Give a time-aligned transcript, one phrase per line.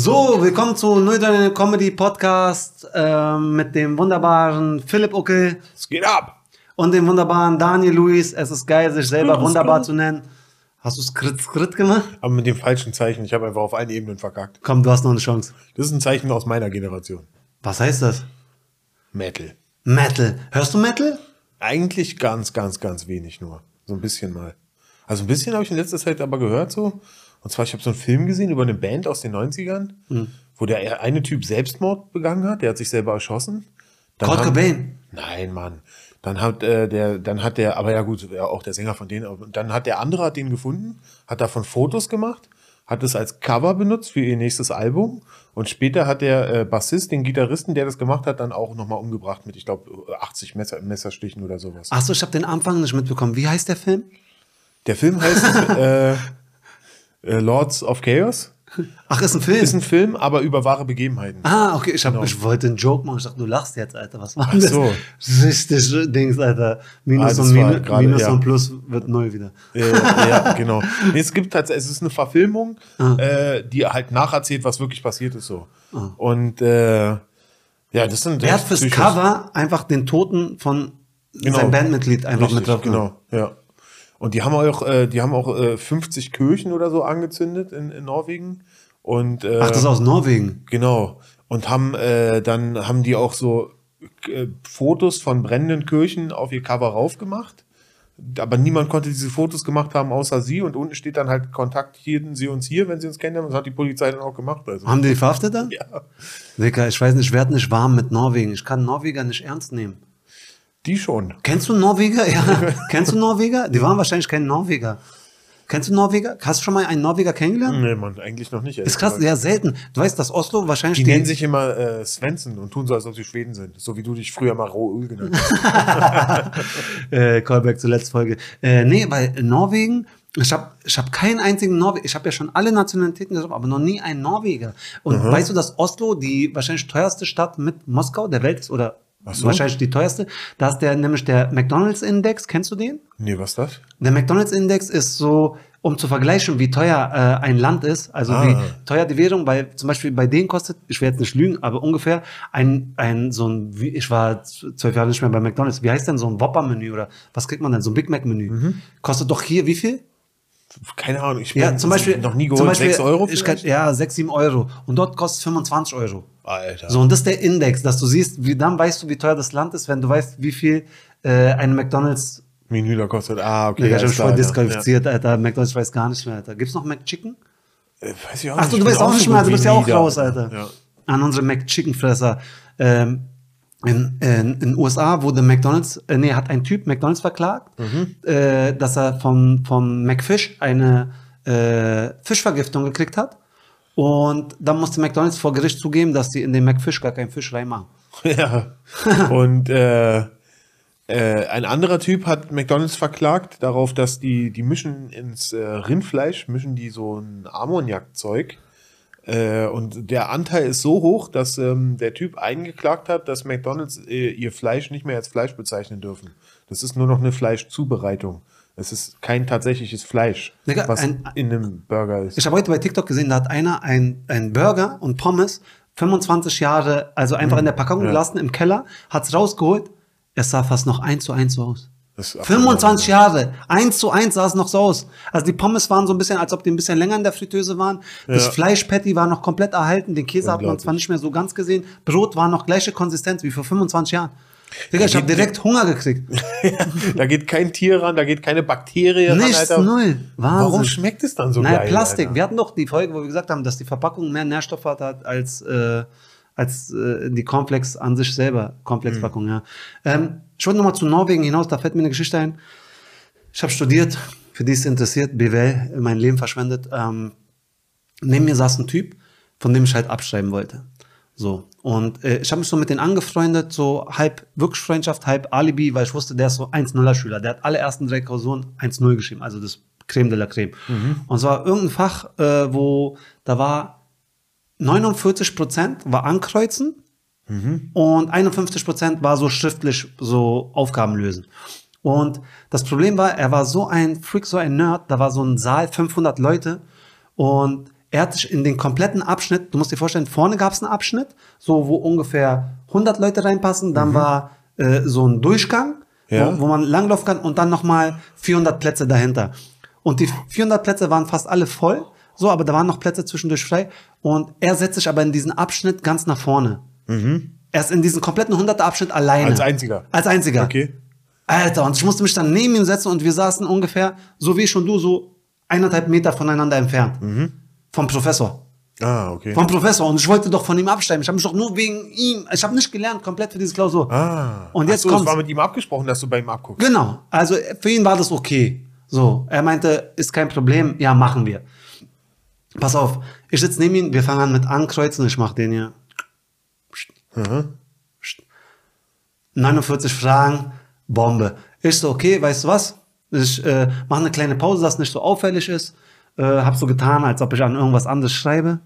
[0.00, 1.18] So, willkommen zu Null
[1.52, 5.60] Comedy Podcast ähm, mit dem wunderbaren Philipp Uckel.
[5.74, 6.44] Es geht ab.
[6.76, 8.32] Und dem wunderbaren Daniel Luis.
[8.32, 10.22] Es ist geil, sich selber wunderbar zu nennen.
[10.78, 12.16] Hast du Skrit Skrit gemacht?
[12.20, 13.24] Aber mit dem falschen Zeichen.
[13.24, 14.60] Ich habe einfach auf allen Ebenen verkackt.
[14.62, 15.52] Komm, du hast noch eine Chance.
[15.74, 17.26] Das ist ein Zeichen aus meiner Generation.
[17.64, 18.22] Was heißt das?
[19.12, 19.56] Metal.
[19.82, 20.38] Metal.
[20.52, 21.18] Hörst du Metal?
[21.58, 23.62] Eigentlich ganz, ganz, ganz wenig nur.
[23.86, 24.54] So ein bisschen mal.
[25.08, 27.00] Also ein bisschen habe ich in letzter Zeit aber gehört so.
[27.42, 30.28] Und zwar, ich habe so einen Film gesehen über eine Band aus den 90ern, mhm.
[30.56, 33.64] wo der eine Typ Selbstmord begangen hat, der hat sich selber erschossen.
[34.18, 34.98] Dann Kurt Cobain?
[35.12, 35.80] Nein, Mann.
[36.22, 39.06] Dann hat äh, der, dann hat der, aber ja gut, ja, auch der Sänger von
[39.06, 42.50] denen, dann hat der andere hat den gefunden, hat davon Fotos gemacht,
[42.86, 45.22] hat es als Cover benutzt für ihr nächstes Album
[45.54, 48.98] und später hat der äh, Bassist, den Gitarristen, der das gemacht hat, dann auch nochmal
[48.98, 51.92] umgebracht mit, ich glaube, 80 Messer, Messerstichen oder sowas.
[51.92, 53.36] Achso, ich habe den Anfang nicht mitbekommen.
[53.36, 54.04] Wie heißt der Film?
[54.86, 56.14] Der Film heißt äh,
[57.22, 58.54] äh, Lords of Chaos.
[59.08, 59.62] Ach, ist ein Film?
[59.62, 61.40] Ist ein Film, aber über wahre Begebenheiten.
[61.42, 61.92] Ah, okay.
[61.92, 62.24] Ich, hab, genau.
[62.24, 63.18] ich wollte einen Joke machen.
[63.18, 64.20] Ich dachte, du lachst jetzt, Alter.
[64.20, 64.66] Was war das?
[64.66, 64.92] Ach so.
[65.44, 66.80] Richtig Dings, Alter.
[67.04, 68.30] Minus, ah, und, Minus, grade, Minus ja.
[68.30, 69.52] und Plus wird null wieder.
[69.74, 70.82] Äh, ja, genau.
[71.12, 73.14] Nee, es gibt tatsächlich, es ist eine Verfilmung, ah.
[73.16, 75.66] äh, die halt nacherzählt, was wirklich passiert ist so.
[75.94, 76.10] Ah.
[76.18, 78.42] Und äh, ja, das sind.
[78.42, 78.88] Er hat fürs.
[78.90, 80.92] Cover einfach den Toten von
[81.32, 81.56] genau.
[81.56, 82.82] seinem Bandmitglied einfach Richtig, mit drauf.
[82.82, 83.52] Genau, ja.
[84.18, 87.90] Und die haben auch, äh, die haben auch äh, 50 Kirchen oder so angezündet in,
[87.90, 88.64] in Norwegen.
[89.02, 90.64] Und, äh, Ach, das ist aus Norwegen.
[90.70, 91.20] Genau.
[91.46, 93.70] Und haben äh, dann haben die auch so
[94.30, 97.64] äh, Fotos von brennenden Kirchen auf ihr Cover raufgemacht.
[98.38, 100.60] Aber niemand konnte diese Fotos gemacht haben, außer sie.
[100.60, 103.44] Und unten steht dann halt, kontaktieren Sie uns hier, wenn Sie uns kennen.
[103.44, 104.68] Das hat die Polizei dann auch gemacht.
[104.68, 104.88] Also.
[104.88, 105.70] Haben die verhaftet dann?
[105.78, 106.02] Ja.
[106.56, 108.52] Dicker, ich weiß nicht, ich werde nicht warm mit Norwegen.
[108.52, 109.98] Ich kann Norweger nicht ernst nehmen.
[110.88, 111.34] Die schon.
[111.42, 112.26] Kennst du Norweger?
[112.26, 112.42] Ja.
[112.88, 113.68] Kennst du Norweger?
[113.68, 114.96] Die waren wahrscheinlich kein Norweger.
[115.66, 116.38] Kennst du Norweger?
[116.40, 117.82] Hast du schon mal einen Norweger kennengelernt?
[117.82, 118.78] Nee, Mann, eigentlich noch nicht.
[118.78, 119.76] Ist krass, ja, selten.
[119.92, 121.04] Du weißt, dass Oslo wahrscheinlich.
[121.04, 123.78] Die nennen sich immer äh, Svensson und tun so, als ob sie Schweden sind.
[123.78, 126.52] So wie du dich früher mal Rohöl genannt hast.
[127.10, 128.38] äh, Callback zur letzten Folge.
[128.62, 132.06] Äh, nee, weil Norwegen, ich habe ich hab keinen einzigen Norweger.
[132.06, 134.74] Ich habe ja schon alle Nationalitäten gesagt, aber noch nie einen Norweger.
[135.02, 135.30] Und mhm.
[135.30, 138.70] weißt du, dass Oslo die wahrscheinlich teuerste Stadt mit Moskau der Welt ist?
[138.70, 138.96] Oder
[139.32, 139.46] so?
[139.46, 140.26] Wahrscheinlich die teuerste.
[140.58, 142.46] Da ist der, nämlich der McDonalds-Index.
[142.48, 143.00] Kennst du den?
[143.18, 143.80] Nee, was ist das?
[143.98, 148.46] Der McDonalds-Index ist so, um zu vergleichen, wie teuer äh, ein Land ist, also ah.
[148.46, 151.62] wie teuer die Währung, weil zum Beispiel bei denen kostet, ich werde jetzt nicht lügen,
[151.62, 152.22] aber ungefähr
[152.52, 156.08] ein, ein so ein, wie, ich war zwölf Jahre nicht mehr bei McDonalds, wie heißt
[156.08, 158.50] denn so ein Whopper-Menü oder was kriegt man denn, so ein Big Mac-Menü?
[158.50, 158.82] Mhm.
[159.02, 160.00] Kostet doch hier wie viel?
[160.96, 163.44] Keine Ahnung, ich bin ja, zum Beispiel, noch nie geholt, zum Beispiel, 6 Euro ich
[163.44, 164.68] kann, Ja, 6, 7 Euro.
[164.86, 166.24] Und dort kostet 25 Euro.
[166.44, 166.90] Alter.
[166.90, 169.34] So, und das ist der Index, dass du siehst, wie, dann weißt du, wie teuer
[169.34, 170.84] das Land ist, wenn du weißt, wie viel
[171.22, 173.38] äh, ein McDonalds Menü da kostet.
[173.38, 173.88] Ah, okay.
[173.88, 175.12] Ja, ich habe voll disqualifiziert, ja.
[175.12, 175.38] Alter.
[175.38, 176.54] McDonalds, ich weiß gar nicht mehr, Alter.
[176.54, 177.36] Gibt's noch McChicken?
[178.00, 178.82] Äh, weiß ich auch Ach, nicht.
[178.82, 180.50] du, weißt auch nicht mehr, du bist ja auch raus, Alter.
[180.52, 180.68] Ja.
[181.06, 182.38] An unsere McChicken-Fresser.
[182.78, 183.24] Ähm,
[183.84, 188.16] in, in, in USA wurde McDonalds, äh, nee, hat ein Typ McDonalds verklagt, mhm.
[188.24, 191.12] äh, dass er von, vom McFish eine
[191.44, 193.38] äh, Fischvergiftung gekriegt hat.
[193.94, 197.52] Und dann musste McDonalds vor Gericht zugeben, dass die in den McFish gar keinen Fisch
[197.52, 197.86] reinmachen.
[198.24, 198.74] Ja.
[199.30, 200.24] Und äh,
[201.08, 206.48] äh, ein anderer Typ hat McDonalds verklagt darauf, dass die, die mischen ins äh, Rindfleisch,
[206.48, 208.58] mischen die so ein Ammoniakzeug.
[209.28, 213.98] Äh, und der Anteil ist so hoch, dass ähm, der Typ eingeklagt hat, dass McDonalds
[214.06, 216.30] äh, ihr Fleisch nicht mehr als Fleisch bezeichnen dürfen.
[216.68, 218.40] Das ist nur noch eine Fleischzubereitung.
[218.74, 222.38] Es ist kein tatsächliches Fleisch, Digga, was ein, in einem Burger ist.
[222.38, 225.60] Ich habe heute bei TikTok gesehen, da hat einer ein, ein Burger und Pommes
[225.96, 227.60] 25 Jahre, also einfach mhm.
[227.60, 228.06] in der Packung ja.
[228.06, 229.90] gelassen, im Keller, hat es rausgeholt.
[230.36, 231.90] Es sah fast noch eins zu eins so aus.
[232.20, 235.06] 25 Jahre, eins zu eins sah es noch so aus.
[235.30, 237.32] Also die Pommes waren so ein bisschen, als ob die ein bisschen länger in der
[237.32, 238.00] Fritteuse waren.
[238.26, 238.50] Das ja.
[238.50, 240.14] Fleischpatty war noch komplett erhalten.
[240.14, 241.84] Den Käse hat man zwar nicht mehr so ganz gesehen.
[242.04, 244.30] Brot war noch gleiche Konsistenz wie vor 25 Jahren.
[244.92, 246.30] Digga, ich habe direkt Hunger gekriegt.
[247.16, 249.38] da geht kein Tier ran, da geht keine Bakterie ran.
[249.38, 249.84] Nichts, null.
[249.86, 250.26] Wahnsinn.
[250.36, 251.88] Warum schmeckt es dann so naja, geil?
[251.88, 252.26] Plastik.
[252.26, 252.34] Alter?
[252.34, 255.24] Wir hatten doch die Folge, wo wir gesagt haben, dass die Verpackung mehr Nährstoffe hat
[255.24, 256.04] als, äh,
[256.54, 258.74] als äh, die Komplex an sich selber.
[258.84, 259.48] Komplexpackung, mhm.
[259.48, 259.62] ja.
[260.04, 262.58] Ähm, ich wollte nochmal zu Norwegen hinaus, da fällt mir eine Geschichte ein.
[263.52, 264.18] Ich habe studiert,
[264.52, 266.88] für die es interessiert, BWL, mein Leben verschwendet.
[266.92, 267.32] Ähm,
[268.20, 269.16] neben mir saß ein Typ,
[269.60, 270.84] von dem ich halt abschreiben wollte.
[271.36, 271.68] So.
[271.82, 275.94] Und äh, ich habe mich so mit denen angefreundet, so halb wirklich Freundschaft, halb Alibi,
[275.94, 277.40] weil ich wusste, der ist so 1-0er Schüler.
[277.40, 279.78] Der hat alle ersten drei Klausuren 1-0 geschrieben, also das
[280.08, 280.72] Creme de la Creme.
[280.88, 281.20] Mhm.
[281.28, 284.08] Und es war irgendein Fach, äh, wo da war
[284.78, 286.96] 49 Prozent war Ankreuzen
[287.48, 287.90] mhm.
[287.92, 291.46] und 51 Prozent war so schriftlich so Aufgaben lösen.
[292.02, 292.40] Und
[292.70, 295.58] das Problem war, er war so ein Freak, so ein Nerd, da war so ein
[295.58, 296.80] Saal, 500 Leute
[297.36, 300.82] und er hat sich in den kompletten Abschnitt, du musst dir vorstellen, vorne gab es
[300.82, 301.28] einen Abschnitt,
[301.58, 305.96] so wo ungefähr 100 Leute reinpassen, dann war äh, so ein Durchgang,
[306.30, 306.36] Mhm.
[306.36, 306.58] Ja.
[306.58, 309.52] wo, wo man langlaufen kann und dann nochmal 400 Plätze dahinter.
[310.02, 312.04] Und die 400 Plätze waren fast alle voll,
[312.34, 313.88] so, aber da waren noch Plätze zwischendurch frei.
[314.22, 316.80] Und er setzt sich aber in diesen Abschnitt ganz nach vorne.
[317.72, 319.46] Er ist in diesen kompletten 100er Abschnitt alleine.
[319.46, 319.50] Mhm.
[319.52, 320.04] Als einziger.
[320.10, 320.64] Als einziger.
[320.64, 320.94] Okay.
[321.46, 324.62] Alter, und ich musste mich dann neben ihm setzen und wir saßen ungefähr, so wie
[324.62, 325.34] ich und du, so
[325.66, 327.20] eineinhalb Meter voneinander entfernt.
[327.22, 327.52] Mhm.
[327.92, 328.66] Vom Professor.
[329.00, 329.54] Ah, okay.
[329.54, 330.08] Vom Professor.
[330.08, 331.22] Und ich wollte doch von ihm absteigen.
[331.22, 334.10] Ich habe mich doch nur wegen ihm, ich habe nicht gelernt, komplett für diese Klausur.
[334.10, 334.68] Ah.
[334.72, 335.22] Und jetzt so, kommt's.
[335.22, 336.84] es war mit ihm abgesprochen, dass du bei ihm abguckst.
[336.84, 337.20] Genau.
[337.30, 338.84] Also für ihn war das okay.
[339.06, 341.62] So, er meinte, ist kein Problem, ja, machen wir.
[342.78, 343.20] Pass auf,
[343.50, 345.92] ich sitze neben ihm, wir fangen an mit Ankreuzen, ich mach den hier.
[349.54, 350.72] 49 Fragen,
[351.06, 351.56] Bombe.
[351.82, 352.98] Ich so, okay, weißt du was?
[353.30, 355.94] Ich äh, mache eine kleine Pause, dass nicht so auffällig ist.
[356.36, 358.80] Äh, hab so getan, als ob ich an irgendwas anderes schreibe.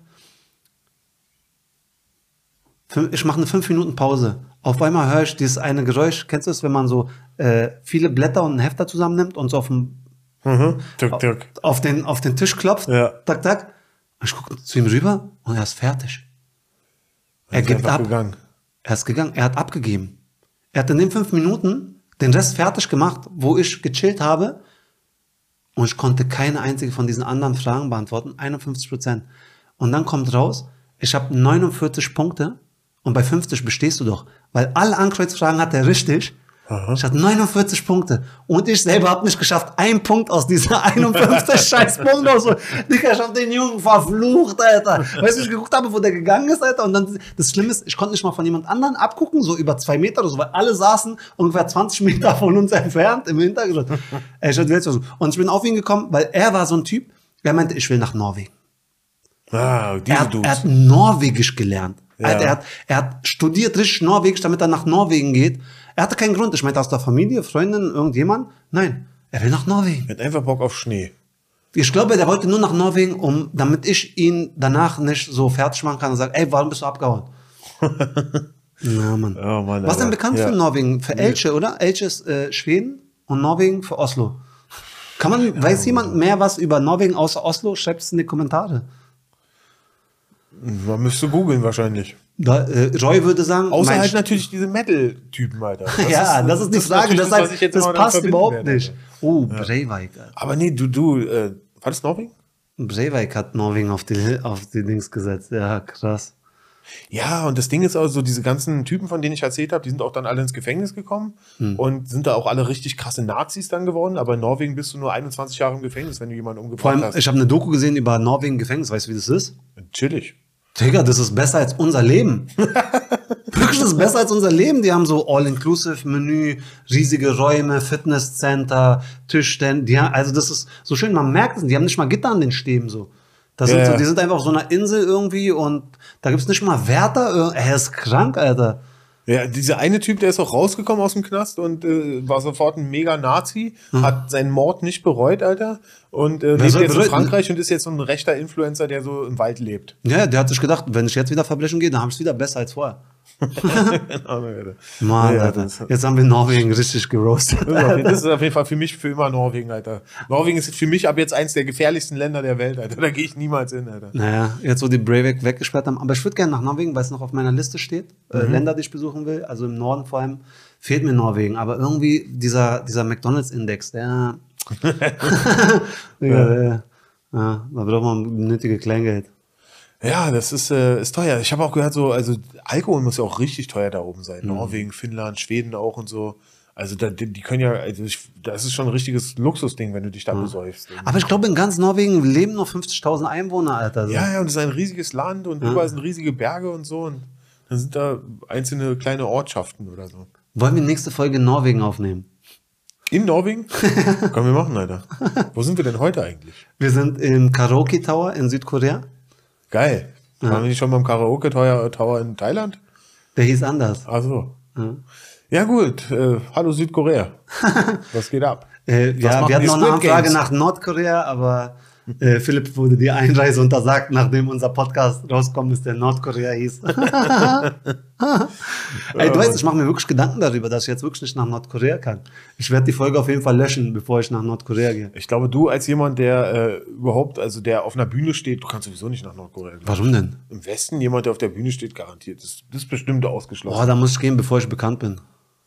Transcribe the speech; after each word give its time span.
Ich 3.10 3.24
mache 3.24 3.38
eine 3.38 3.46
5 3.46 3.68
Minuten 3.70 3.96
Pause. 3.96 4.40
Auf 4.62 4.80
einmal 4.82 5.12
höre 5.12 5.22
ich 5.22 5.36
dieses 5.36 5.58
eine 5.58 5.82
Geräusch. 5.84 6.26
Kennst 6.26 6.46
du 6.46 6.50
es, 6.50 6.62
wenn 6.62 6.72
man 6.72 6.88
so 6.88 7.08
äh, 7.38 7.70
viele 7.82 8.10
Blätter 8.10 8.42
und 8.42 8.52
einen 8.52 8.60
Hefter 8.60 8.86
zusammennimmt 8.86 9.36
und 9.36 9.48
so 9.48 9.58
auf 9.58 9.68
dem 9.68 9.98
Mhm. 10.44 10.80
Tuk, 10.98 11.20
tuk. 11.20 11.38
auf 11.62 11.80
den, 11.80 12.04
auf 12.04 12.20
den 12.20 12.34
Tisch 12.34 12.56
klopft. 12.56 12.88
Ja. 12.88 13.10
Tak, 13.26 13.42
tak. 13.42 13.72
Ich 14.24 14.34
gucke 14.34 14.56
zu 14.60 14.78
ihm 14.80 14.86
rüber 14.86 15.28
und 15.44 15.54
er 15.54 15.62
ist 15.62 15.74
fertig. 15.74 16.21
Er 17.52 17.60
ist 17.60 17.66
gibt 17.66 17.86
ab. 17.86 18.02
gegangen. 18.02 18.36
Er 18.82 18.94
ist 18.94 19.04
gegangen. 19.04 19.32
Er 19.34 19.44
hat 19.44 19.56
abgegeben. 19.56 20.18
Er 20.72 20.80
hat 20.80 20.90
in 20.90 20.98
den 20.98 21.10
fünf 21.10 21.32
Minuten 21.32 22.02
den 22.20 22.32
Rest 22.32 22.56
fertig 22.56 22.88
gemacht, 22.88 23.28
wo 23.30 23.56
ich 23.56 23.82
gechillt 23.82 24.20
habe. 24.20 24.62
Und 25.74 25.84
ich 25.84 25.96
konnte 25.96 26.26
keine 26.26 26.60
einzige 26.60 26.92
von 26.92 27.06
diesen 27.06 27.22
anderen 27.22 27.54
Fragen 27.54 27.90
beantworten. 27.90 28.34
51 28.36 28.88
Prozent. 28.88 29.24
Und 29.76 29.92
dann 29.92 30.04
kommt 30.04 30.32
raus, 30.32 30.66
ich 30.98 31.14
habe 31.14 31.36
49 31.36 32.14
Punkte 32.14 32.58
und 33.02 33.14
bei 33.14 33.22
50 33.22 33.64
bestehst 33.64 34.00
du 34.00 34.04
doch. 34.04 34.26
Weil 34.52 34.70
alle 34.74 34.96
Ankreuzfragen 34.98 35.60
hat 35.60 35.74
er 35.74 35.86
richtig. 35.86 36.34
Ich 36.94 37.04
hatte 37.04 37.18
49 37.18 37.84
Punkte. 37.86 38.22
Und 38.46 38.66
ich 38.68 38.82
selber 38.82 39.10
habe 39.10 39.24
nicht 39.26 39.38
geschafft, 39.38 39.74
einen 39.76 40.02
Punkt 40.02 40.30
aus 40.30 40.46
diesen 40.46 40.72
51 40.72 41.60
scheiß 41.60 41.98
Punkten 41.98 42.28
aus. 42.28 42.44
Digga, 42.90 43.12
ich 43.12 43.18
hab 43.20 43.34
den 43.34 43.52
Jungen 43.52 43.78
verflucht, 43.78 44.58
Alter. 44.60 45.04
Weißt 45.20 45.36
du, 45.38 45.42
ich 45.42 45.50
geguckt 45.50 45.74
habe, 45.76 45.92
wo 45.92 45.98
der 45.98 46.12
gegangen 46.12 46.48
ist, 46.48 46.62
Alter. 46.62 46.84
Und 46.84 46.94
dann, 46.94 47.18
das 47.36 47.50
Schlimme 47.50 47.68
ist, 47.70 47.82
ich 47.86 47.96
konnte 47.96 48.12
nicht 48.12 48.24
mal 48.24 48.32
von 48.32 48.44
jemand 48.44 48.66
anderen 48.68 48.96
abgucken, 48.96 49.42
so 49.42 49.56
über 49.56 49.76
zwei 49.76 49.98
Meter 49.98 50.20
oder 50.22 50.30
so, 50.30 50.38
weil 50.38 50.48
alle 50.52 50.74
saßen 50.74 51.18
ungefähr 51.36 51.66
20 51.66 52.00
Meter 52.02 52.34
von 52.36 52.56
uns 52.56 52.72
entfernt 52.72 53.28
im 53.28 53.38
Hintergrund. 53.40 53.88
Ey, 54.40 54.50
ich 54.52 54.58
hatte 54.58 54.80
so. 54.80 55.00
Und 55.18 55.30
ich 55.30 55.36
bin 55.38 55.48
auf 55.50 55.64
ihn 55.64 55.74
gekommen, 55.74 56.06
weil 56.10 56.30
er 56.32 56.54
war 56.54 56.64
so 56.64 56.76
ein 56.76 56.84
Typ, 56.84 57.10
der 57.44 57.52
meinte, 57.52 57.74
ich 57.74 57.90
will 57.90 57.98
nach 57.98 58.14
Norwegen. 58.14 58.52
Ah, 59.50 59.94
Er 59.96 60.00
diese 60.00 60.18
hat, 60.18 60.34
er 60.34 60.50
hat 60.50 60.64
Norwegisch 60.64 61.54
gelernt. 61.54 61.98
Ja. 62.18 62.28
Alter, 62.28 62.44
er, 62.44 62.50
hat, 62.52 62.64
er 62.86 62.96
hat 62.96 63.26
studiert 63.28 63.76
richtig 63.76 64.00
Norwegisch, 64.02 64.40
damit 64.40 64.60
er 64.60 64.68
nach 64.68 64.86
Norwegen 64.86 65.34
geht. 65.34 65.60
Er 65.96 66.04
hatte 66.04 66.16
keinen 66.16 66.34
Grund. 66.34 66.54
Ich 66.54 66.62
meinte, 66.62 66.80
aus 66.80 66.88
der 66.88 67.00
Familie, 67.00 67.42
Freundin, 67.42 67.82
irgendjemand. 67.94 68.48
Nein, 68.70 69.06
er 69.30 69.42
will 69.42 69.50
nach 69.50 69.66
Norwegen. 69.66 70.04
Er 70.08 70.16
hat 70.16 70.20
einfach 70.20 70.42
Bock 70.42 70.60
auf 70.60 70.74
Schnee. 70.76 71.12
Ich 71.74 71.92
glaube, 71.92 72.16
der 72.16 72.26
wollte 72.26 72.48
nur 72.48 72.58
nach 72.58 72.72
Norwegen, 72.72 73.14
um, 73.14 73.48
damit 73.52 73.86
ich 73.86 74.18
ihn 74.18 74.50
danach 74.56 74.98
nicht 74.98 75.32
so 75.32 75.48
fertig 75.48 75.82
machen 75.84 75.98
kann 75.98 76.10
und 76.10 76.16
sage, 76.18 76.34
ey, 76.34 76.50
warum 76.52 76.68
bist 76.68 76.82
du 76.82 76.86
abgehauen? 76.86 77.24
Na, 78.82 79.16
Mann. 79.16 79.36
Oh, 79.36 79.62
Mann, 79.62 79.86
Was 79.86 79.96
denn 79.98 80.10
bekannt 80.10 80.38
Ja. 80.38 80.48
für 80.48 80.52
Norwegen? 80.54 81.00
Für 81.00 81.16
Elche, 81.16 81.54
oder? 81.54 81.76
Elche 81.80 82.04
ist 82.04 82.26
äh, 82.26 82.52
Schweden 82.52 83.00
und 83.26 83.40
Norwegen 83.40 83.82
für 83.82 83.98
Oslo. 83.98 84.36
Kann 85.18 85.30
man, 85.30 85.62
weiß 85.62 85.84
jemand 85.86 86.16
mehr 86.16 86.40
was 86.40 86.58
über 86.58 86.80
Norwegen 86.80 87.14
außer 87.14 87.44
Oslo? 87.44 87.76
Schreibt 87.76 88.02
es 88.02 88.10
in 88.12 88.18
die 88.18 88.26
Kommentare. 88.26 88.82
Man 90.60 91.00
müsste 91.00 91.28
googeln 91.28 91.62
wahrscheinlich. 91.62 92.16
Da, 92.44 92.64
äh, 92.64 92.90
Roy 93.00 93.22
würde 93.22 93.44
sagen, 93.44 93.70
Außer 93.70 93.96
halt 93.96 94.12
natürlich 94.14 94.50
diese 94.50 94.66
Metal-Typen, 94.66 95.62
Alter. 95.62 95.86
ja, 96.10 96.42
das 96.42 96.60
ist 96.60 96.74
die 96.74 96.80
Frage. 96.80 97.14
natürlich 97.14 97.20
Das, 97.20 97.30
heißt, 97.30 97.52
ich 97.52 97.60
jetzt 97.60 97.76
das 97.76 97.84
immer 97.84 97.94
passt 97.94 98.24
überhaupt 98.24 98.64
nicht. 98.64 98.88
werde. 98.88 98.98
Oh, 99.20 99.46
Breivik. 99.46 99.90
Alter. 99.90 100.32
Aber 100.34 100.56
nee, 100.56 100.72
du, 100.72 100.88
du, 100.88 101.18
äh, 101.20 101.50
war 101.80 101.90
das 101.92 102.02
Norwegen? 102.02 102.32
Breivik 102.76 103.36
hat 103.36 103.54
Norwegen 103.54 103.90
auf 103.90 104.02
die, 104.02 104.40
auf 104.42 104.66
die 104.66 104.84
Dings 104.84 105.10
gesetzt. 105.10 105.52
Ja, 105.52 105.78
krass. 105.80 106.34
Ja, 107.10 107.46
und 107.46 107.58
das 107.58 107.68
Ding 107.68 107.82
ist 107.82 107.94
auch 107.94 108.08
so, 108.08 108.22
diese 108.22 108.42
ganzen 108.42 108.84
Typen, 108.84 109.06
von 109.06 109.22
denen 109.22 109.34
ich 109.34 109.44
erzählt 109.44 109.72
habe, 109.72 109.84
die 109.84 109.90
sind 109.90 110.02
auch 110.02 110.10
dann 110.10 110.26
alle 110.26 110.42
ins 110.42 110.52
Gefängnis 110.52 110.96
gekommen 110.96 111.34
und 111.76 112.08
sind 112.08 112.26
da 112.26 112.34
auch 112.34 112.46
alle 112.46 112.68
richtig 112.68 112.96
krasse 112.96 113.22
Nazis 113.22 113.68
dann 113.68 113.86
geworden. 113.86 114.16
Aber 114.18 114.34
in 114.34 114.40
Norwegen 114.40 114.74
bist 114.74 114.92
du 114.92 114.98
nur 114.98 115.12
21 115.12 115.58
Jahre 115.58 115.76
im 115.76 115.82
Gefängnis, 115.82 116.20
wenn 116.20 116.30
du 116.30 116.34
jemanden 116.34 116.58
Vor 116.58 116.64
umgebracht 116.64 116.94
allem, 116.94 117.04
hast. 117.04 117.16
ich 117.16 117.28
habe 117.28 117.36
eine 117.36 117.46
Doku 117.46 117.70
gesehen 117.70 117.94
über 117.94 118.18
Norwegen 118.18 118.58
Gefängnis. 118.58 118.90
Weißt 118.90 119.06
du, 119.06 119.12
wie 119.12 119.14
das 119.14 119.28
ist? 119.28 119.56
Chillig. 119.92 120.34
Digga, 120.80 121.02
das 121.02 121.18
ist 121.18 121.34
besser 121.34 121.58
als 121.58 121.74
unser 121.74 122.02
Leben. 122.02 122.48
Wirklich, 122.56 123.80
das 123.80 123.88
ist 123.88 123.98
besser 123.98 124.20
als 124.20 124.32
unser 124.32 124.50
Leben. 124.50 124.80
Die 124.82 124.90
haben 124.90 125.04
so 125.04 125.26
All-Inclusive-Menü, 125.28 126.56
riesige 126.90 127.36
Räume, 127.36 127.80
Fitnesscenter, 127.80 129.02
Tischstände. 129.28 130.12
Also 130.12 130.32
das 130.32 130.50
ist 130.50 130.68
so 130.82 130.96
schön, 130.96 131.12
man 131.12 131.30
merkt 131.30 131.58
es. 131.58 131.66
Die 131.66 131.76
haben 131.76 131.84
nicht 131.84 131.98
mal 131.98 132.08
Gitter 132.08 132.30
an 132.30 132.40
den 132.40 132.52
Stäben 132.52 132.88
so. 132.88 133.10
Das 133.56 133.68
sind 133.68 133.84
so 133.84 133.96
die 133.96 134.04
sind 134.04 134.18
einfach 134.18 134.36
auf 134.36 134.42
so 134.42 134.50
einer 134.50 134.70
Insel 134.70 135.04
irgendwie 135.04 135.50
und 135.50 135.84
da 136.22 136.30
gibt's 136.30 136.48
nicht 136.48 136.62
mal 136.62 136.88
Wärter. 136.88 137.52
Er 137.54 137.76
ist 137.76 137.92
krank, 137.92 138.38
Alter. 138.38 138.80
Ja, 139.26 139.46
dieser 139.46 139.78
eine 139.78 140.00
Typ, 140.00 140.18
der 140.20 140.30
ist 140.30 140.40
auch 140.40 140.52
rausgekommen 140.52 141.02
aus 141.02 141.12
dem 141.12 141.22
Knast 141.22 141.58
und 141.58 141.84
äh, 141.84 142.28
war 142.28 142.40
sofort 142.40 142.76
ein 142.76 142.90
mega 142.90 143.16
Nazi, 143.16 143.74
hat 143.92 144.30
seinen 144.30 144.50
Mord 144.50 144.82
nicht 144.82 145.02
bereut, 145.02 145.42
Alter. 145.42 145.80
Und 146.10 146.42
äh, 146.42 146.56
lebt 146.56 146.74
jetzt 146.74 146.96
in? 146.96 147.02
Frankreich 147.02 147.50
und 147.50 147.58
ist 147.58 147.70
jetzt 147.70 147.84
so 147.84 147.90
ein 147.90 148.00
rechter 148.00 148.36
Influencer, 148.36 148.88
der 148.88 149.02
so 149.02 149.24
im 149.24 149.38
Wald 149.38 149.60
lebt. 149.60 149.96
Ja, 150.02 150.26
der 150.26 150.40
hat 150.40 150.48
sich 150.48 150.60
gedacht, 150.60 150.86
wenn 150.88 151.06
ich 151.06 151.14
jetzt 151.14 151.30
wieder 151.30 151.44
Verbrechen 151.44 151.78
gehe, 151.78 151.90
dann 151.90 152.00
habe 152.00 152.10
ich 152.10 152.16
es 152.16 152.20
wieder 152.20 152.34
besser 152.34 152.58
als 152.60 152.72
vorher. 152.72 153.00
Mann, 155.00 155.34
Ja, 155.34 155.42
Alter. 155.42 155.66
Jetzt 155.88 156.04
haben 156.04 156.16
wir 156.16 156.24
Norwegen 156.24 156.72
richtig 156.72 157.08
geroastet. 157.08 157.60
Das 157.66 157.68
ist, 157.68 157.84
auf, 157.84 158.02
das 158.02 158.12
ist 158.20 158.26
auf 158.26 158.40
jeden 158.40 158.52
Fall 158.52 158.64
für 158.64 158.76
mich 158.76 158.96
für 158.96 159.08
immer 159.08 159.30
Norwegen, 159.30 159.70
Alter. 159.70 160.02
Norwegen 160.28 160.58
ist 160.58 160.74
für 160.74 160.86
mich 160.86 161.08
ab 161.08 161.18
jetzt 161.18 161.32
eins 161.32 161.52
der 161.52 161.64
gefährlichsten 161.64 162.16
Länder 162.16 162.42
der 162.42 162.58
Welt, 162.58 162.78
Alter. 162.78 163.00
Da 163.00 163.10
gehe 163.10 163.24
ich 163.24 163.36
niemals 163.36 163.72
hin, 163.72 163.88
Alter. 163.88 164.10
Naja, 164.12 164.58
jetzt 164.62 164.82
wo 164.82 164.88
die 164.88 164.98
Breivik 164.98 165.42
weggesperrt 165.42 165.86
haben. 165.86 165.98
Aber 165.98 166.12
ich 166.12 166.24
würde 166.24 166.34
gerne 166.34 166.52
nach 166.52 166.62
Norwegen, 166.62 166.94
weil 166.94 167.02
es 167.02 167.10
noch 167.10 167.20
auf 167.20 167.32
meiner 167.32 167.52
Liste 167.52 167.78
steht. 167.78 168.06
Äh, 168.32 168.46
Länder, 168.46 168.74
die 168.74 168.80
ich 168.80 168.90
besuchen 168.90 169.26
will. 169.26 169.44
Also 169.44 169.66
im 169.66 169.76
Norden 169.76 170.06
vor 170.06 170.20
allem 170.20 170.40
fehlt 170.78 171.04
mir 171.04 171.12
Norwegen. 171.12 171.56
Aber 171.56 171.78
irgendwie 171.78 172.26
dieser, 172.28 172.80
dieser 172.80 173.04
McDonalds-Index, 173.04 173.92
der. 173.92 174.38
ja. 176.20 176.64
ja, 176.70 176.82
da 177.32 177.84
braucht 177.84 178.04
man 178.04 178.36
nötige 178.46 178.78
Kleingeld. 178.78 179.26
Ja, 180.02 180.30
das 180.30 180.52
ist, 180.52 180.70
äh, 180.70 181.00
ist 181.00 181.14
teuer. 181.14 181.38
Ich 181.40 181.52
habe 181.52 181.64
auch 181.64 181.72
gehört, 181.72 181.94
so, 181.94 182.12
also 182.12 182.36
Alkohol 182.64 183.02
muss 183.02 183.18
ja 183.18 183.24
auch 183.24 183.38
richtig 183.38 183.68
teuer 183.68 183.90
da 183.90 184.00
oben 184.00 184.24
sein. 184.24 184.40
Norwegen, 184.44 184.92
Finnland, 184.92 185.38
Schweden 185.38 185.74
auch 185.74 185.96
und 185.96 186.08
so. 186.08 186.40
Also 186.74 186.96
da, 186.96 187.10
die, 187.10 187.30
die 187.30 187.40
können 187.42 187.60
ja, 187.60 187.72
also 187.72 188.02
ich, 188.02 188.30
das 188.42 188.64
ist 188.64 188.72
schon 188.72 188.86
ein 188.86 188.92
richtiges 188.92 189.36
Luxusding, 189.36 189.92
wenn 189.92 190.02
du 190.02 190.10
dich 190.10 190.24
da 190.24 190.32
besäufst. 190.32 190.88
Aber 191.04 191.18
ich 191.18 191.26
glaube, 191.26 191.46
in 191.46 191.54
ganz 191.54 191.76
Norwegen 191.76 192.24
leben 192.24 192.54
nur 192.54 192.66
50.000 192.66 193.24
Einwohner, 193.24 193.76
Alter. 193.76 194.06
So. 194.06 194.12
Ja, 194.12 194.32
ja, 194.32 194.40
und 194.40 194.46
es 194.46 194.52
ist 194.52 194.58
ein 194.58 194.70
riesiges 194.70 195.12
Land 195.12 195.46
und 195.46 195.62
überall 195.62 195.88
sind 195.88 195.98
riesige 195.98 196.32
Berge 196.32 196.70
und 196.70 196.84
so. 196.84 197.02
Und 197.04 197.22
dann 197.68 197.78
sind 197.78 197.94
da 197.94 198.20
einzelne 198.48 198.96
kleine 198.96 199.26
Ortschaften 199.26 199.88
oder 199.88 200.08
so. 200.08 200.26
Wollen 200.54 200.74
wir 200.74 200.82
nächste 200.82 201.10
Folge 201.10 201.36
in 201.36 201.44
Norwegen 201.44 201.82
aufnehmen? 201.82 202.24
In 203.10 203.26
Norwegen? 203.26 203.66
Können 204.32 204.46
wir 204.46 204.52
machen, 204.52 204.76
Alter. 204.76 205.02
Wo 205.52 205.62
sind 205.62 205.76
wir 205.76 205.84
denn 205.84 205.98
heute 205.98 206.22
eigentlich? 206.22 206.54
Wir 206.78 206.90
sind 206.90 207.20
im 207.20 207.52
Karaoke 207.52 208.00
Tower 208.00 208.32
in 208.32 208.48
Südkorea. 208.48 209.02
Geil. 209.72 210.12
Waren 210.40 210.62
wir 210.64 210.68
nicht 210.68 210.78
schon 210.78 210.90
beim 210.90 211.02
Karaoke 211.02 211.48
Tower, 211.48 212.20
in 212.20 212.36
Thailand? 212.36 212.78
Der 213.38 213.44
hieß 213.44 213.62
anders. 213.62 214.04
Ach 214.06 214.22
so. 214.22 214.54
Ja, 215.48 215.64
gut. 215.64 216.10
Äh, 216.10 216.40
hallo 216.54 216.72
Südkorea. 216.72 217.28
Was 218.12 218.28
geht 218.28 218.44
ab? 218.44 218.66
Äh, 218.86 219.12
ja, 219.12 219.48
wir 219.48 219.56
hatten 219.56 219.66
noch 219.66 219.76
eine 219.76 219.92
Anfrage 219.92 220.22
Games? 220.24 220.34
nach 220.34 220.50
Nordkorea, 220.50 221.22
aber 221.22 221.76
Äh, 222.18 222.40
Philipp 222.40 222.76
wurde 222.76 222.96
die 222.96 223.10
Einreise 223.10 223.60
untersagt, 223.60 224.10
nachdem 224.10 224.48
unser 224.48 224.70
Podcast 224.70 225.22
rauskommt, 225.30 225.72
ist 225.72 225.86
der 225.86 225.94
Nordkorea 225.94 226.50
hieß. 226.52 226.80
Ey, 229.14 229.30
du 229.30 229.38
weißt, 229.38 229.54
ich 229.54 229.62
mache 229.62 229.76
mir 229.76 229.86
wirklich 229.86 230.08
Gedanken 230.08 230.40
darüber, 230.40 230.68
dass 230.68 230.82
ich 230.84 230.88
jetzt 230.88 231.04
wirklich 231.04 231.22
nicht 231.22 231.36
nach 231.36 231.46
Nordkorea 231.46 231.98
kann. 231.98 232.20
Ich 232.58 232.72
werde 232.72 232.86
die 232.86 232.92
Folge 232.92 233.20
auf 233.20 233.28
jeden 233.28 233.42
Fall 233.42 233.56
löschen, 233.56 233.92
bevor 233.92 234.18
ich 234.18 234.32
nach 234.32 234.42
Nordkorea 234.42 234.92
gehe. 234.92 235.12
Ich 235.14 235.28
glaube, 235.28 235.48
du 235.48 235.68
als 235.68 235.86
jemand, 235.86 236.18
der 236.18 236.52
äh, 236.52 236.76
überhaupt, 236.90 237.38
also 237.38 237.60
der 237.60 237.84
auf 237.84 237.94
einer 237.94 238.06
Bühne 238.06 238.34
steht, 238.34 238.64
du 238.64 238.66
kannst 238.66 238.86
sowieso 238.86 239.08
nicht 239.08 239.24
nach 239.24 239.34
Nordkorea 239.34 239.76
gehen. 239.76 239.86
Warum 239.86 240.12
denn? 240.12 240.34
Im 240.50 240.66
Westen 240.66 241.00
jemand, 241.00 241.26
der 241.26 241.32
auf 241.32 241.38
der 241.38 241.50
Bühne 241.50 241.70
steht, 241.70 241.94
garantiert. 241.94 242.42
Das, 242.42 242.62
das 242.72 242.82
ist 242.82 242.88
bestimmt 242.88 243.24
ausgeschlossen. 243.24 243.78
Boah, 243.78 243.86
da 243.86 243.94
muss 243.94 244.10
ich 244.12 244.18
gehen, 244.18 244.36
bevor 244.36 244.58
ich 244.58 244.68
bekannt 244.68 244.98
bin. 244.98 245.20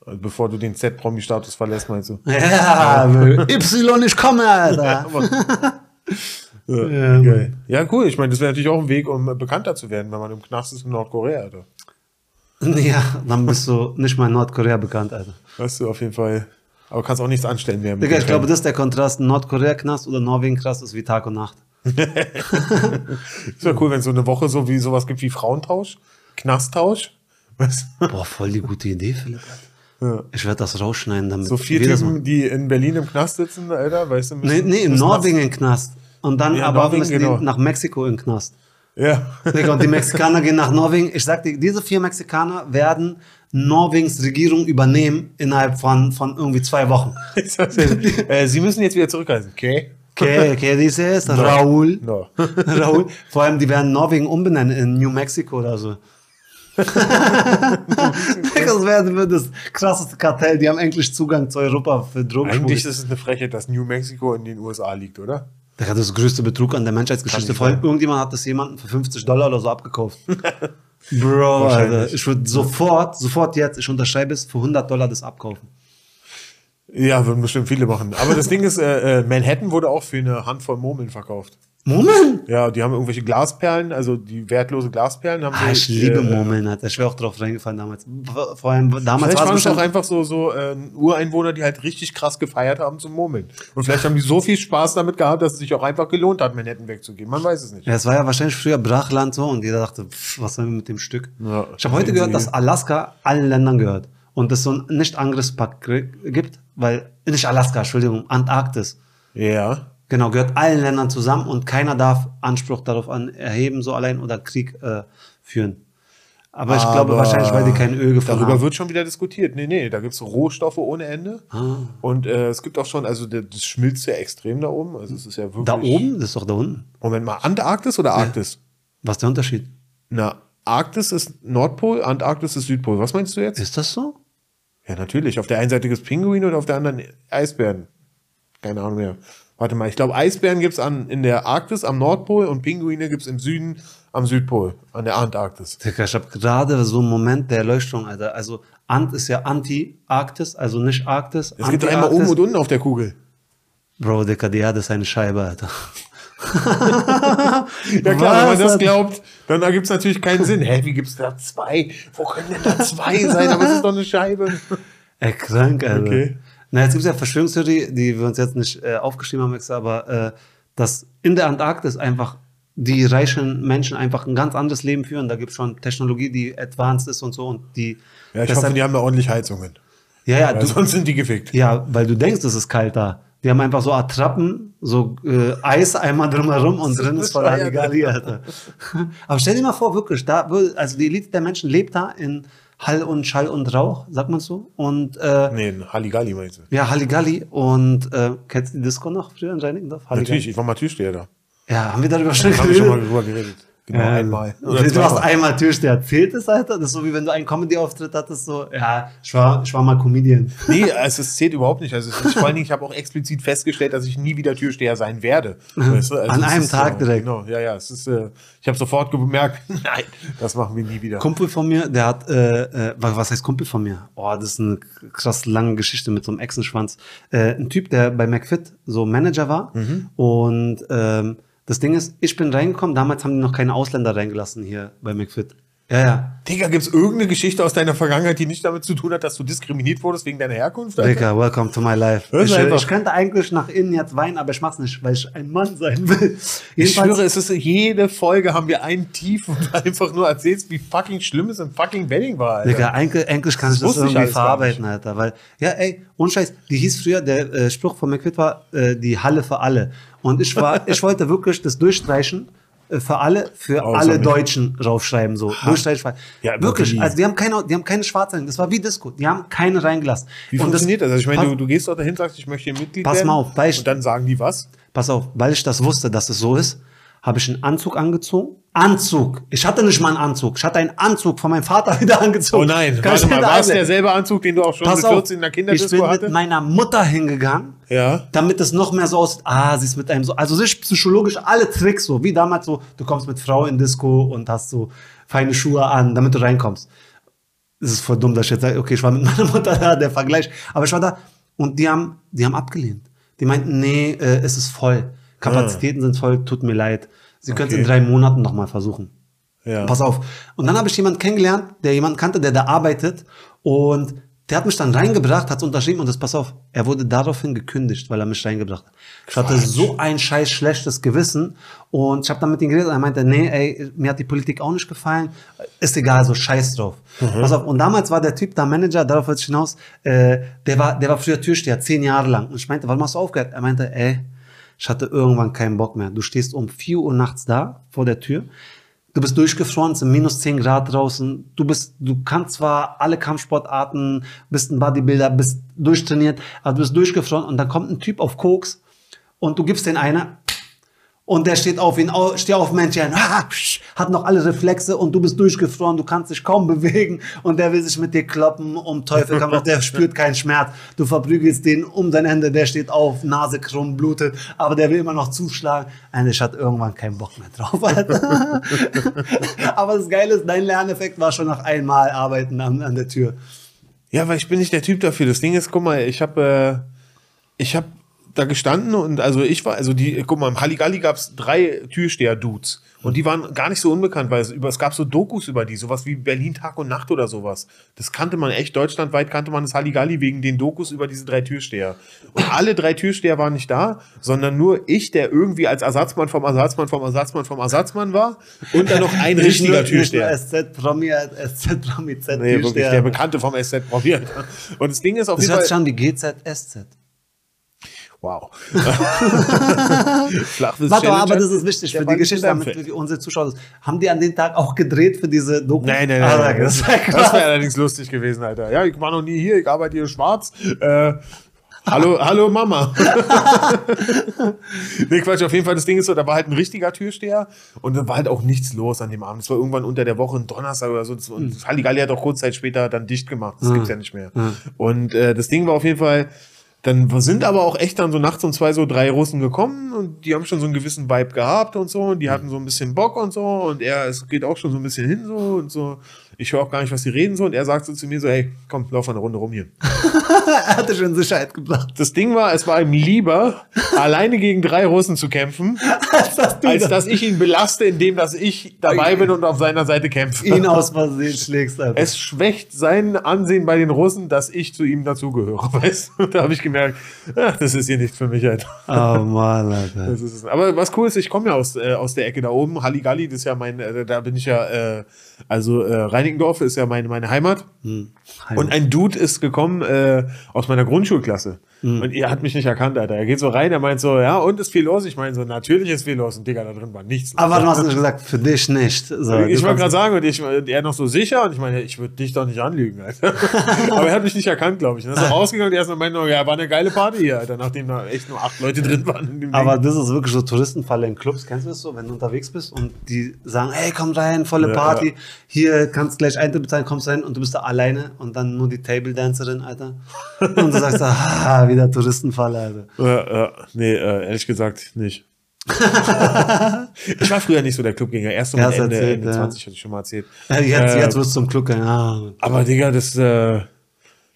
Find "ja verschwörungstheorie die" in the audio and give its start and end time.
167.08-168.20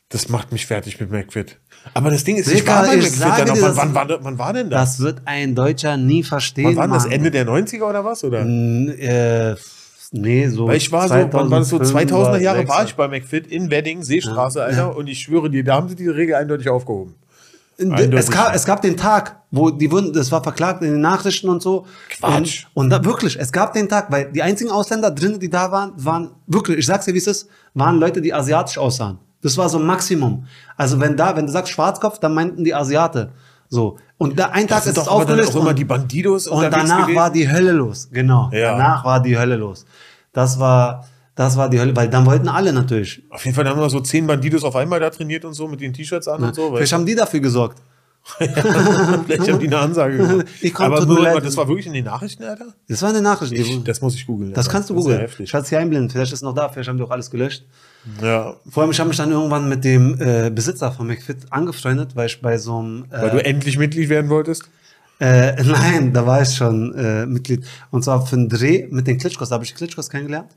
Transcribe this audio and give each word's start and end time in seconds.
das 0.10 0.30
macht 0.30 0.52
mich 0.52 0.66
fertig 0.66 1.00
mit 1.00 1.12
McFit. 1.12 1.58
Aber 1.94 2.10
das 2.10 2.24
Ding 2.24 2.36
ist, 2.38 2.48
ich 2.52 2.62
Digga, 2.62 2.78
war 2.78 2.88
bei 2.88 2.96
ich 2.96 3.04
McFit 3.04 3.22
dann 3.22 3.48
noch. 3.48 3.56
Wann, 3.56 3.62
das- 3.62 3.78
wann, 3.78 3.94
war, 3.96 4.06
da- 4.08 4.18
wann 4.22 4.40
war 4.40 4.54
denn 4.54 4.70
das? 4.70 4.98
Das 4.98 5.00
wird 5.06 5.22
ein 5.26 5.54
Deutscher 5.56 5.98
nie 5.98 6.24
verstehen. 6.24 6.76
wann 6.76 6.90
war 6.90 6.98
das? 6.98 7.04
Mann. 7.04 7.14
Ende 7.14 7.32
der 7.32 7.46
90er 7.48 7.84
oder 7.84 8.04
was? 8.04 8.24
Oder? 8.24 8.40
N- 8.42 8.90
äh, 8.98 9.56
nee, 10.12 10.48
so. 10.48 10.68
Weil 10.68 10.78
ich 10.78 10.92
war 10.92 11.08
so, 11.08 11.14
wann 11.14 11.52
war 11.52 11.60
das 11.60 11.70
so 11.70 11.78
2005 11.78 12.12
2000er 12.12 12.40
Jahre 12.42 12.66
2006. 12.66 12.70
war 12.70 12.86
ich 12.86 12.96
bei 12.96 13.08
McFit 13.08 13.48
in 13.48 13.70
Wedding, 13.70 14.02
Seestraße, 14.04 14.64
Alter, 14.64 14.96
und 14.98 15.08
ich 15.08 15.20
schwöre 15.20 15.50
dir, 15.50 15.64
da 15.64 15.76
haben 15.76 15.88
sie 15.90 15.96
diese 15.96 16.16
Regel 16.16 16.36
eindeutig 16.36 16.68
aufgehoben. 16.70 17.14
Es 17.80 18.30
gab, 18.30 18.54
es 18.54 18.66
gab 18.66 18.82
den 18.82 18.98
Tag, 18.98 19.38
wo 19.52 19.70
die 19.70 19.90
wurden, 19.92 20.12
das 20.14 20.32
war 20.32 20.44
verklagt 20.44 20.82
in 20.84 20.92
den 20.92 21.02
Nachrichten 21.02 21.48
und 21.50 21.62
so. 21.62 21.86
Quatsch. 22.10 22.66
Und, 22.74 22.84
und 22.86 22.90
da 22.90 23.04
wirklich, 23.06 23.40
es 23.40 23.52
gab 23.52 23.74
den 23.74 23.88
Tag, 23.88 24.12
weil 24.12 24.32
die 24.32 24.42
einzigen 24.44 24.70
Ausländer 24.72 25.12
drin, 25.12 25.40
die 25.40 25.50
da 25.50 25.72
waren, 25.72 25.94
waren 25.96 26.32
wirklich, 26.48 26.80
ich 26.80 26.86
sag's 26.86 27.06
dir, 27.06 27.14
wie 27.14 27.18
es 27.20 27.28
ist, 27.28 27.50
waren 27.74 28.00
Leute, 28.00 28.22
die 28.22 28.34
asiatisch 28.34 28.78
aussahen. 28.78 29.18
Das 29.42 29.58
war 29.58 29.70
so 29.70 29.78
ein 29.80 29.86
Maximum. 29.86 30.46
Also 30.76 31.00
wenn 31.00 31.16
da, 31.16 31.36
wenn 31.36 31.46
du 31.46 31.52
sagst 31.52 31.72
Schwarzkopf, 31.72 32.20
dann 32.20 32.34
meinten 32.34 32.64
die 32.66 32.76
Asiate. 32.76 33.32
So. 33.70 33.98
Und 34.18 34.38
da 34.38 34.48
ein 34.48 34.68
Tag 34.68 34.80
ist 34.80 34.88
es 34.88 34.94
dann 34.96 35.08
aufgelöst. 35.08 35.52
auch 35.56 35.62
immer 35.62 35.70
und- 35.70 35.80
die 35.80 35.86
Bandidos 35.86 36.48
und 36.48 36.64
danach 36.64 37.04
gewesen. 37.04 37.16
war 37.18 37.30
die 37.32 37.50
Hölle 37.50 37.72
los. 37.72 38.10
Genau. 38.12 38.50
Ja. 38.52 38.72
Danach 38.74 39.06
war 39.06 39.22
die 39.22 39.38
Hölle 39.38 39.56
los. 39.56 39.86
Das 40.34 40.60
war, 40.60 41.06
das 41.40 41.56
war 41.56 41.70
die 41.70 41.80
Hölle, 41.80 41.96
weil 41.96 42.10
dann 42.10 42.26
wollten 42.26 42.50
alle 42.50 42.74
natürlich. 42.74 43.24
Auf 43.30 43.46
jeden 43.46 43.56
Fall 43.56 43.66
haben 43.68 43.80
wir 43.80 43.90
so 43.90 44.02
zehn 44.02 44.28
Bandidos 44.28 44.64
auf 44.66 44.76
einmal 44.76 45.00
da 45.00 45.10
trainiert 45.10 45.46
und 45.46 45.54
so 45.54 45.70
mit 45.70 45.80
den 45.80 45.94
T-Shirts 45.94 46.28
an 46.28 46.44
und 46.44 46.54
so. 46.54 46.76
Vielleicht 46.76 46.92
haben 46.92 47.06
die 47.06 47.16
dafür 47.16 47.40
gesorgt. 47.40 47.82
Vielleicht 48.38 49.50
haben 49.50 49.60
die 49.60 49.68
eine 49.68 49.78
Ansage 49.80 50.18
gemacht. 50.18 50.46
Aber 50.76 51.06
nur, 51.06 51.40
das 51.42 51.56
war 51.56 51.68
wirklich 51.70 51.88
in 51.88 51.94
den 51.94 52.04
Nachrichten, 52.04 52.44
Alter? 52.44 52.66
Das 52.90 53.02
war 53.02 53.10
eine 53.10 53.22
Nachricht. 53.22 53.54
die- 53.54 53.62
Ich, 53.62 53.84
das 53.86 54.02
muss 54.02 54.16
ich 54.16 54.26
googeln. 54.28 54.52
das 54.54 54.66
Alter. 54.68 54.72
kannst 54.74 54.90
du 54.90 54.94
ja 54.96 55.00
googeln. 55.00 55.22
hatte 55.22 55.58
es 55.64 55.70
hier 55.70 55.80
einblenden. 55.80 56.10
Vielleicht 56.10 56.34
ist 56.34 56.40
es 56.40 56.44
noch 56.44 56.54
da. 56.54 56.68
Vielleicht 56.68 56.90
haben 56.90 56.98
die 56.98 57.04
auch 57.04 57.10
alles 57.12 57.32
gelöscht. 57.32 57.64
Ja, 58.22 58.56
Vor 58.70 58.84
allem, 58.84 58.92
ich 58.92 59.00
habe 59.00 59.08
mich 59.08 59.18
dann 59.18 59.32
irgendwann 59.32 59.70
mit 59.70 59.86
dem 59.86 60.20
äh, 60.20 60.52
Besitzer 60.54 60.92
von 60.92 61.08
McFit 61.08 61.38
angefreundet, 61.52 62.16
weil 62.18 62.28
ich 62.28 62.42
bei 62.42 62.58
so 62.58 62.80
einem. 62.80 63.06
Äh, 63.10 63.22
weil 63.22 63.30
du 63.32 63.46
endlich 63.46 63.78
Mitglied 63.78 64.10
werden 64.10 64.30
wolltest? 64.30 64.64
Äh, 65.20 65.62
nein, 65.64 66.14
da 66.14 66.26
war 66.26 66.42
ich 66.42 66.56
schon 66.56 66.96
äh, 66.96 67.26
Mitglied. 67.26 67.66
Und 67.92 68.04
zwar 68.04 68.26
für 68.26 68.36
einen 68.38 68.48
Dreh 68.50 68.88
mit 68.90 69.06
den 69.06 69.18
Klitschkos. 69.18 69.50
Da 69.50 69.56
habe 69.56 69.66
ich 69.66 69.76
Klitschkos 69.76 70.10
kennengelernt. 70.10 70.50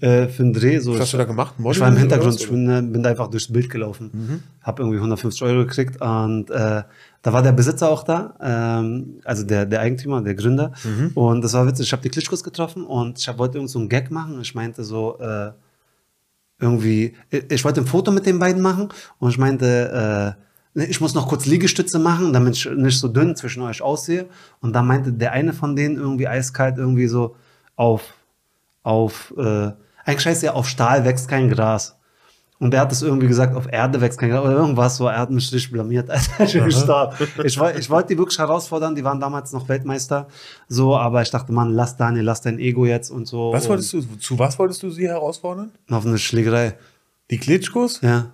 Äh, 0.00 0.26
für 0.28 0.42
einen 0.42 0.52
Dreh. 0.52 0.78
So, 0.80 0.90
Mhm. 0.90 0.94
Was 0.94 1.00
hast 1.02 1.06
ich, 1.08 1.12
du 1.12 1.16
da 1.18 1.24
gemacht? 1.24 1.54
ich 1.58 1.80
war 1.80 1.88
im 1.88 1.96
Hintergrund. 1.96 2.40
Ich 2.40 2.50
Mhm. 2.50 2.66
bin, 2.66 2.70
äh, 2.70 2.82
bin 2.92 3.02
da 3.02 3.10
einfach 3.10 3.28
durchs 3.28 3.52
Bild 3.52 3.70
gelaufen. 3.70 4.42
Habe 4.62 4.82
irgendwie 4.82 4.98
150 4.98 5.42
Euro 5.42 5.64
gekriegt. 5.64 6.00
Und 6.00 6.50
äh, 6.50 6.82
da 7.22 7.32
war 7.32 7.42
der 7.42 7.52
Besitzer 7.52 7.88
auch 7.88 8.02
da. 8.02 8.34
Ähm, 8.42 9.20
also 9.24 9.44
der, 9.44 9.64
der 9.66 9.80
Eigentümer, 9.80 10.20
der 10.22 10.34
Gründer. 10.34 10.72
Mhm. 10.84 11.12
Und 11.14 11.42
das 11.42 11.52
war 11.54 11.66
witzig. 11.66 11.86
Ich 11.86 11.92
habe 11.92 12.02
die 12.02 12.08
Klitschkos 12.10 12.42
getroffen 12.42 12.84
und 12.84 13.18
ich 13.18 13.28
hab, 13.28 13.38
wollte 13.38 13.58
irgend 13.58 13.70
so 13.70 13.78
einen 13.78 13.88
Gag 13.88 14.10
machen. 14.10 14.40
Ich 14.40 14.54
meinte 14.54 14.82
so... 14.84 15.18
Äh, 15.20 15.52
irgendwie, 16.62 17.14
ich, 17.30 17.50
ich 17.50 17.64
wollte 17.64 17.80
ein 17.80 17.86
Foto 17.86 18.10
mit 18.10 18.26
den 18.26 18.38
beiden 18.38 18.60
machen 18.60 18.88
und 19.18 19.30
ich 19.30 19.38
meinte, 19.38 20.36
äh, 20.36 20.42
ich 20.74 21.00
muss 21.00 21.14
noch 21.14 21.28
kurz 21.28 21.46
Liegestütze 21.46 21.98
machen, 21.98 22.32
damit 22.32 22.56
ich 22.56 22.70
nicht 22.70 22.98
so 22.98 23.08
dünn 23.08 23.34
zwischen 23.34 23.62
euch 23.62 23.82
aussehe. 23.82 24.26
Und 24.60 24.72
dann 24.72 24.86
meinte 24.86 25.12
der 25.12 25.32
eine 25.32 25.52
von 25.52 25.74
denen 25.74 25.96
irgendwie 25.96 26.28
eiskalt 26.28 26.78
irgendwie 26.78 27.08
so 27.08 27.36
auf, 27.76 28.14
auf, 28.82 29.34
äh, 29.36 29.72
eigentlich 30.04 30.26
heißt 30.26 30.42
ja, 30.42 30.52
auf 30.52 30.68
Stahl 30.68 31.04
wächst 31.04 31.28
kein 31.28 31.48
Gras. 31.48 31.96
Und 32.60 32.74
er 32.74 32.82
hat 32.82 32.92
es 32.92 33.00
irgendwie 33.00 33.26
gesagt, 33.26 33.56
auf 33.56 33.72
Erde 33.72 34.02
wächst 34.02 34.18
kein 34.18 34.28
Gras 34.28 34.44
oder 34.44 34.52
irgendwas 34.52 34.98
so. 34.98 35.08
Er 35.08 35.18
hat 35.18 35.30
mich 35.30 35.50
richtig 35.50 35.72
blamiert. 35.72 36.10
Alter, 36.38 36.44
ich 36.44 36.52
gestorben. 36.52 37.16
Ich, 37.42 37.58
ich 37.58 37.90
wollte 37.90 38.08
die 38.08 38.18
wirklich 38.18 38.38
herausfordern, 38.38 38.94
die 38.94 39.02
waren 39.02 39.18
damals 39.18 39.52
noch 39.52 39.68
Weltmeister. 39.68 40.28
So, 40.68 40.94
aber 40.96 41.22
ich 41.22 41.30
dachte, 41.30 41.52
Mann, 41.52 41.72
lass 41.72 41.96
Daniel, 41.96 42.24
lass 42.24 42.42
dein 42.42 42.58
Ego 42.58 42.84
jetzt 42.84 43.10
und 43.10 43.26
so. 43.26 43.52
Was 43.52 43.68
wolltest 43.68 43.92
du, 43.94 44.02
zu 44.02 44.38
was 44.38 44.58
wolltest 44.58 44.82
du 44.82 44.90
sie 44.90 45.08
herausfordern? 45.08 45.72
Auf 45.90 46.06
eine 46.06 46.18
Schlägerei. 46.18 46.74
Die 47.30 47.38
Klitschkos? 47.38 48.02
Ja. 48.02 48.32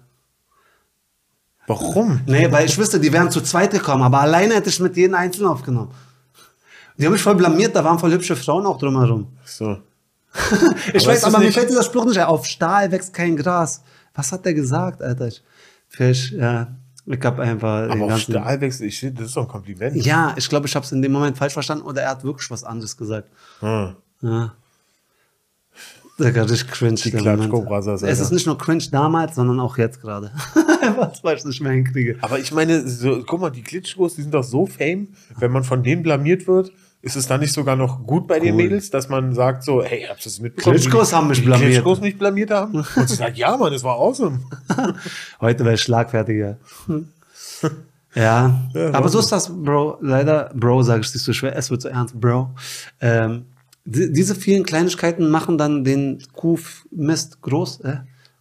Warum? 1.67 2.21
Nee, 2.27 2.51
weil 2.51 2.67
ich 2.67 2.79
wüsste, 2.79 3.01
die 3.01 3.13
wären 3.13 3.31
zu 3.31 3.41
zweit 3.41 3.73
gekommen, 3.73 4.03
aber 4.03 4.21
alleine 4.21 4.55
hätte 4.55 4.69
ich 4.69 4.79
mit 4.81 4.97
jedem 4.97 5.15
Einzelnen 5.15 5.49
aufgenommen. 5.49 5.91
Die 6.97 7.05
haben 7.05 7.13
mich 7.13 7.23
voll 7.23 7.35
blamiert, 7.35 7.75
da 7.75 7.85
waren 7.85 7.99
voll 7.99 8.13
hübsche 8.13 8.37
Frauen 8.37 8.67
auch 8.67 8.79
drumherum. 8.79 9.27
So. 9.45 9.79
Ich 10.93 11.03
Aber 11.03 11.13
weiß, 11.13 11.25
aber 11.25 11.39
mir 11.39 11.51
fällt 11.51 11.71
dieser 11.71 11.83
Spruch 11.83 12.05
nicht 12.05 12.19
ein. 12.19 12.27
Auf 12.27 12.45
Stahl 12.45 12.91
wächst 12.93 13.13
kein 13.13 13.37
Gras. 13.37 13.83
Was 14.15 14.33
hat 14.33 14.45
der 14.45 14.55
gesagt, 14.55 15.03
Alter? 15.03 15.29
Ich, 15.29 15.43
vielleicht, 15.89 16.33
ja, 16.33 16.69
ich 17.07 17.21
hab 17.23 17.39
einfach 17.39 17.91
Aber 17.91 18.05
auf 18.05 18.19
Stahl 18.19 18.61
wächst, 18.61 18.81
ich 18.83 18.99
finde, 18.99 19.23
das 19.23 19.29
ist 19.29 19.37
doch 19.37 19.43
ein 19.43 19.49
Kompliment. 19.49 19.97
Ja, 19.97 20.35
ich 20.37 20.49
glaube, 20.49 20.67
ich 20.67 20.75
habe 20.75 20.85
es 20.85 20.93
in 20.93 21.01
dem 21.01 21.13
Moment 21.13 21.39
falsch 21.39 21.55
verstanden 21.55 21.85
oder 21.85 22.03
er 22.03 22.11
hat 22.11 22.25
wirklich 22.25 22.51
was 22.51 22.65
anderes 22.65 22.97
gesagt. 22.97 23.29
Hm. 23.61 23.97
Ja. 24.23 24.53
Digga, 26.19 26.43
richtig 26.45 26.69
cringe. 26.71 26.95
Die 26.95 27.11
Brothers, 27.11 28.03
Es 28.03 28.09
Alter. 28.09 28.23
ist 28.23 28.33
nicht 28.33 28.47
nur 28.47 28.57
cringe 28.57 28.85
damals, 28.91 29.35
sondern 29.35 29.61
auch 29.61 29.77
jetzt 29.77 30.01
gerade. 30.01 30.31
was, 30.97 31.23
weil 31.23 31.37
ich 31.37 31.45
nicht 31.45 31.61
mehr 31.61 31.73
hinkriege. 31.73 32.17
Aber 32.23 32.39
ich 32.39 32.53
meine, 32.53 32.89
so, 32.89 33.23
guck 33.27 33.41
mal, 33.41 33.51
die 33.51 33.63
Klitschkos, 33.63 34.15
die 34.15 34.23
sind 34.23 34.33
doch 34.33 34.45
so 34.45 34.67
fame, 34.67 35.09
wenn 35.39 35.53
man 35.53 35.63
von 35.65 35.83
denen 35.83 36.03
blamiert 36.03 36.47
wird, 36.47 36.73
ist 37.03 37.17
es 37.17 37.27
dann 37.27 37.41
nicht 37.41 37.53
sogar 37.53 37.77
noch 37.77 38.05
gut 38.05 38.27
bei 38.27 38.41
den 38.41 38.55
Cool. 38.55 38.63
Mädels, 38.65 38.91
dass 38.91 39.09
man 39.09 39.35
sagt 39.35 39.63
so, 39.63 39.83
hey, 39.83 40.07
habt 40.09 40.21
ihr 40.21 40.25
das 40.25 40.41
mitbekommen? 40.41 40.77
Klitschkos 40.77 41.13
haben 41.13 41.29
mich 41.29 41.45
blamiert. 41.45 41.71
Klitschkos 41.71 42.01
mich 42.01 42.19
blamiert 42.19 42.51
haben? 42.51 42.85
Und 42.97 43.09
sie 43.09 43.17
sagt, 43.17 43.37
ja, 43.37 43.57
Mann, 43.57 43.73
das 43.73 43.85
war 43.85 43.97
awesome. 43.97 44.41
Heute 45.41 45.65
wäre 45.65 45.75
ich 45.75 45.83
schlagfertiger. 45.83 46.57
ja, 48.15 48.61
aber 48.93 49.09
so 49.09 49.19
ist 49.19 49.31
das, 49.31 49.49
Bro. 49.55 49.99
Leider, 50.01 50.51
Bro, 50.55 50.83
sage 50.83 51.03
ich 51.03 51.13
nicht 51.15 51.23
so 51.23 51.33
schwer. 51.33 51.55
Es 51.55 51.71
wird 51.71 51.83
so 51.83 51.89
ernst, 51.89 52.19
Bro. 52.19 52.51
Ähm, 53.01 53.45
diese 53.87 54.35
vielen 54.35 54.65
Kleinigkeiten 54.65 55.31
machen 55.31 55.59
dann 55.59 55.85
den 55.85 56.19
Kuhmist 56.33 57.41
groß. 57.41 57.81
Äh? 57.81 57.97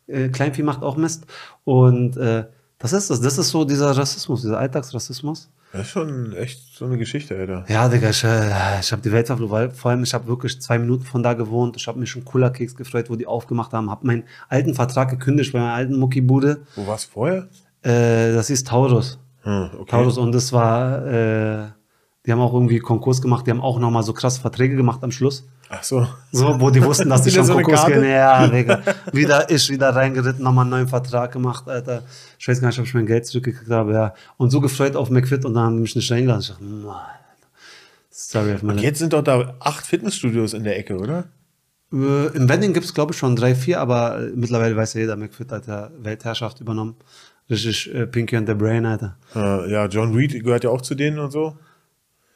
Äh, 0.07 0.29
Kleinvieh 0.29 0.63
macht 0.63 0.81
auch 0.81 0.97
Mist. 0.97 1.25
Und 1.63 2.17
äh, 2.17 2.45
das 2.79 2.93
ist 2.93 3.09
das. 3.09 3.21
Das 3.21 3.37
ist 3.37 3.49
so 3.49 3.63
dieser 3.63 3.95
Rassismus, 3.95 4.41
dieser 4.41 4.59
Alltagsrassismus. 4.59 5.49
Das 5.71 5.87
ist 5.87 5.91
schon 5.91 6.33
echt 6.33 6.59
so 6.75 6.85
eine 6.85 6.97
Geschichte, 6.97 7.37
Alter. 7.37 7.65
Ja, 7.67 7.89
Digga, 7.89 8.09
ich, 8.09 8.23
äh, 8.23 8.79
ich 8.79 8.91
habe 8.91 9.01
die 9.01 9.11
Welt 9.11 9.29
weil 9.29 9.71
vor 9.71 9.91
allem 9.91 10.03
ich 10.03 10.13
habe 10.13 10.27
wirklich 10.27 10.61
zwei 10.61 10.79
Minuten 10.79 11.03
von 11.03 11.21
da 11.21 11.33
gewohnt. 11.33 11.75
Ich 11.77 11.87
habe 11.87 11.99
mich 11.99 12.09
schon 12.09 12.23
cooler 12.23 12.49
Keks 12.49 12.75
gefreut, 12.75 13.09
wo 13.09 13.15
die 13.15 13.27
aufgemacht 13.27 13.73
haben. 13.73 13.89
Habe 13.89 14.07
meinen 14.07 14.23
alten 14.47 14.73
Vertrag 14.73 15.09
gekündigt 15.09 15.53
bei 15.53 15.59
meiner 15.59 15.73
alten 15.73 15.97
Muckibude. 15.97 16.61
Wo 16.75 16.87
war's 16.87 17.03
vorher? 17.03 17.49
Äh, 17.81 18.33
das 18.33 18.47
hieß 18.47 18.63
Taurus. 18.63 19.19
Hm, 19.41 19.69
okay. 19.73 19.91
Taurus 19.91 20.17
und 20.17 20.33
das 20.33 20.51
war, 20.53 21.05
äh, 21.05 21.67
die 22.25 22.31
haben 22.31 22.39
auch 22.39 22.53
irgendwie 22.53 22.79
Konkurs 22.79 23.21
gemacht, 23.21 23.45
die 23.45 23.51
haben 23.51 23.61
auch 23.61 23.79
nochmal 23.79 24.03
so 24.03 24.13
krasse 24.13 24.41
Verträge 24.41 24.75
gemacht 24.75 25.03
am 25.03 25.11
Schluss. 25.11 25.47
Ach 25.69 25.83
so. 25.83 26.07
So, 26.31 26.59
wo 26.59 26.69
die 26.69 26.83
wussten, 26.83 27.09
dass 27.09 27.21
die 27.21 27.31
schon 27.31 27.45
so 27.45 27.53
Konkurs 27.53 27.85
gehen. 27.85 28.03
Ja, 28.03 28.47
Digga. 28.49 28.81
Wieder 29.11 29.49
ich 29.49 29.69
wieder 29.69 29.89
reingeritten, 29.89 30.43
nochmal 30.43 30.63
einen 30.63 30.71
neuen 30.71 30.87
Vertrag 30.87 31.31
gemacht, 31.31 31.67
Alter. 31.67 32.03
Ich 32.39 32.47
weiß 32.47 32.61
gar 32.61 32.69
nicht, 32.69 32.79
ob 32.79 32.85
ich 32.85 32.93
mein 32.93 33.05
Geld 33.05 33.25
zurückgekriegt 33.25 33.69
habe, 33.69 33.93
ja. 33.93 34.13
Und 34.37 34.49
so 34.49 34.61
gefreut 34.61 34.95
auf 34.95 35.09
McFit 35.09 35.45
und 35.45 35.53
dann 35.53 35.65
haben 35.65 35.75
die 35.75 35.81
mich 35.81 35.95
nicht 35.95 36.11
reingelassen. 36.11 36.55
Ich 36.55 36.59
dachte, 36.59 36.63
Mann, 36.63 37.01
sorry 38.09 38.57
meine. 38.61 38.81
Jetzt 38.81 38.99
sind 38.99 39.13
doch 39.13 39.23
da 39.23 39.55
acht 39.59 39.85
Fitnessstudios 39.85 40.53
in 40.53 40.63
der 40.63 40.77
Ecke, 40.77 40.97
oder? 40.97 41.25
Äh, 41.93 42.27
Im 42.35 42.49
Wedding 42.49 42.73
gibt 42.73 42.85
es, 42.85 42.93
glaube 42.93 43.13
ich, 43.13 43.17
schon 43.17 43.35
drei, 43.35 43.55
vier, 43.55 43.79
aber 43.79 44.19
mittlerweile 44.35 44.75
weiß 44.75 44.95
ja 44.95 45.01
jeder, 45.01 45.15
McFit 45.15 45.51
hat 45.51 45.67
ja 45.67 45.91
Weltherrschaft 45.97 46.59
übernommen. 46.59 46.95
Richtig 47.49 47.93
äh, 47.93 48.07
Pinky 48.07 48.35
and 48.35 48.47
the 48.47 48.55
Brain, 48.55 48.85
Alter. 48.85 49.17
Äh, 49.35 49.71
ja, 49.71 49.85
John 49.85 50.15
Reed 50.15 50.43
gehört 50.43 50.63
ja 50.63 50.71
auch 50.71 50.81
zu 50.81 50.95
denen 50.95 51.19
und 51.19 51.31
so. 51.31 51.55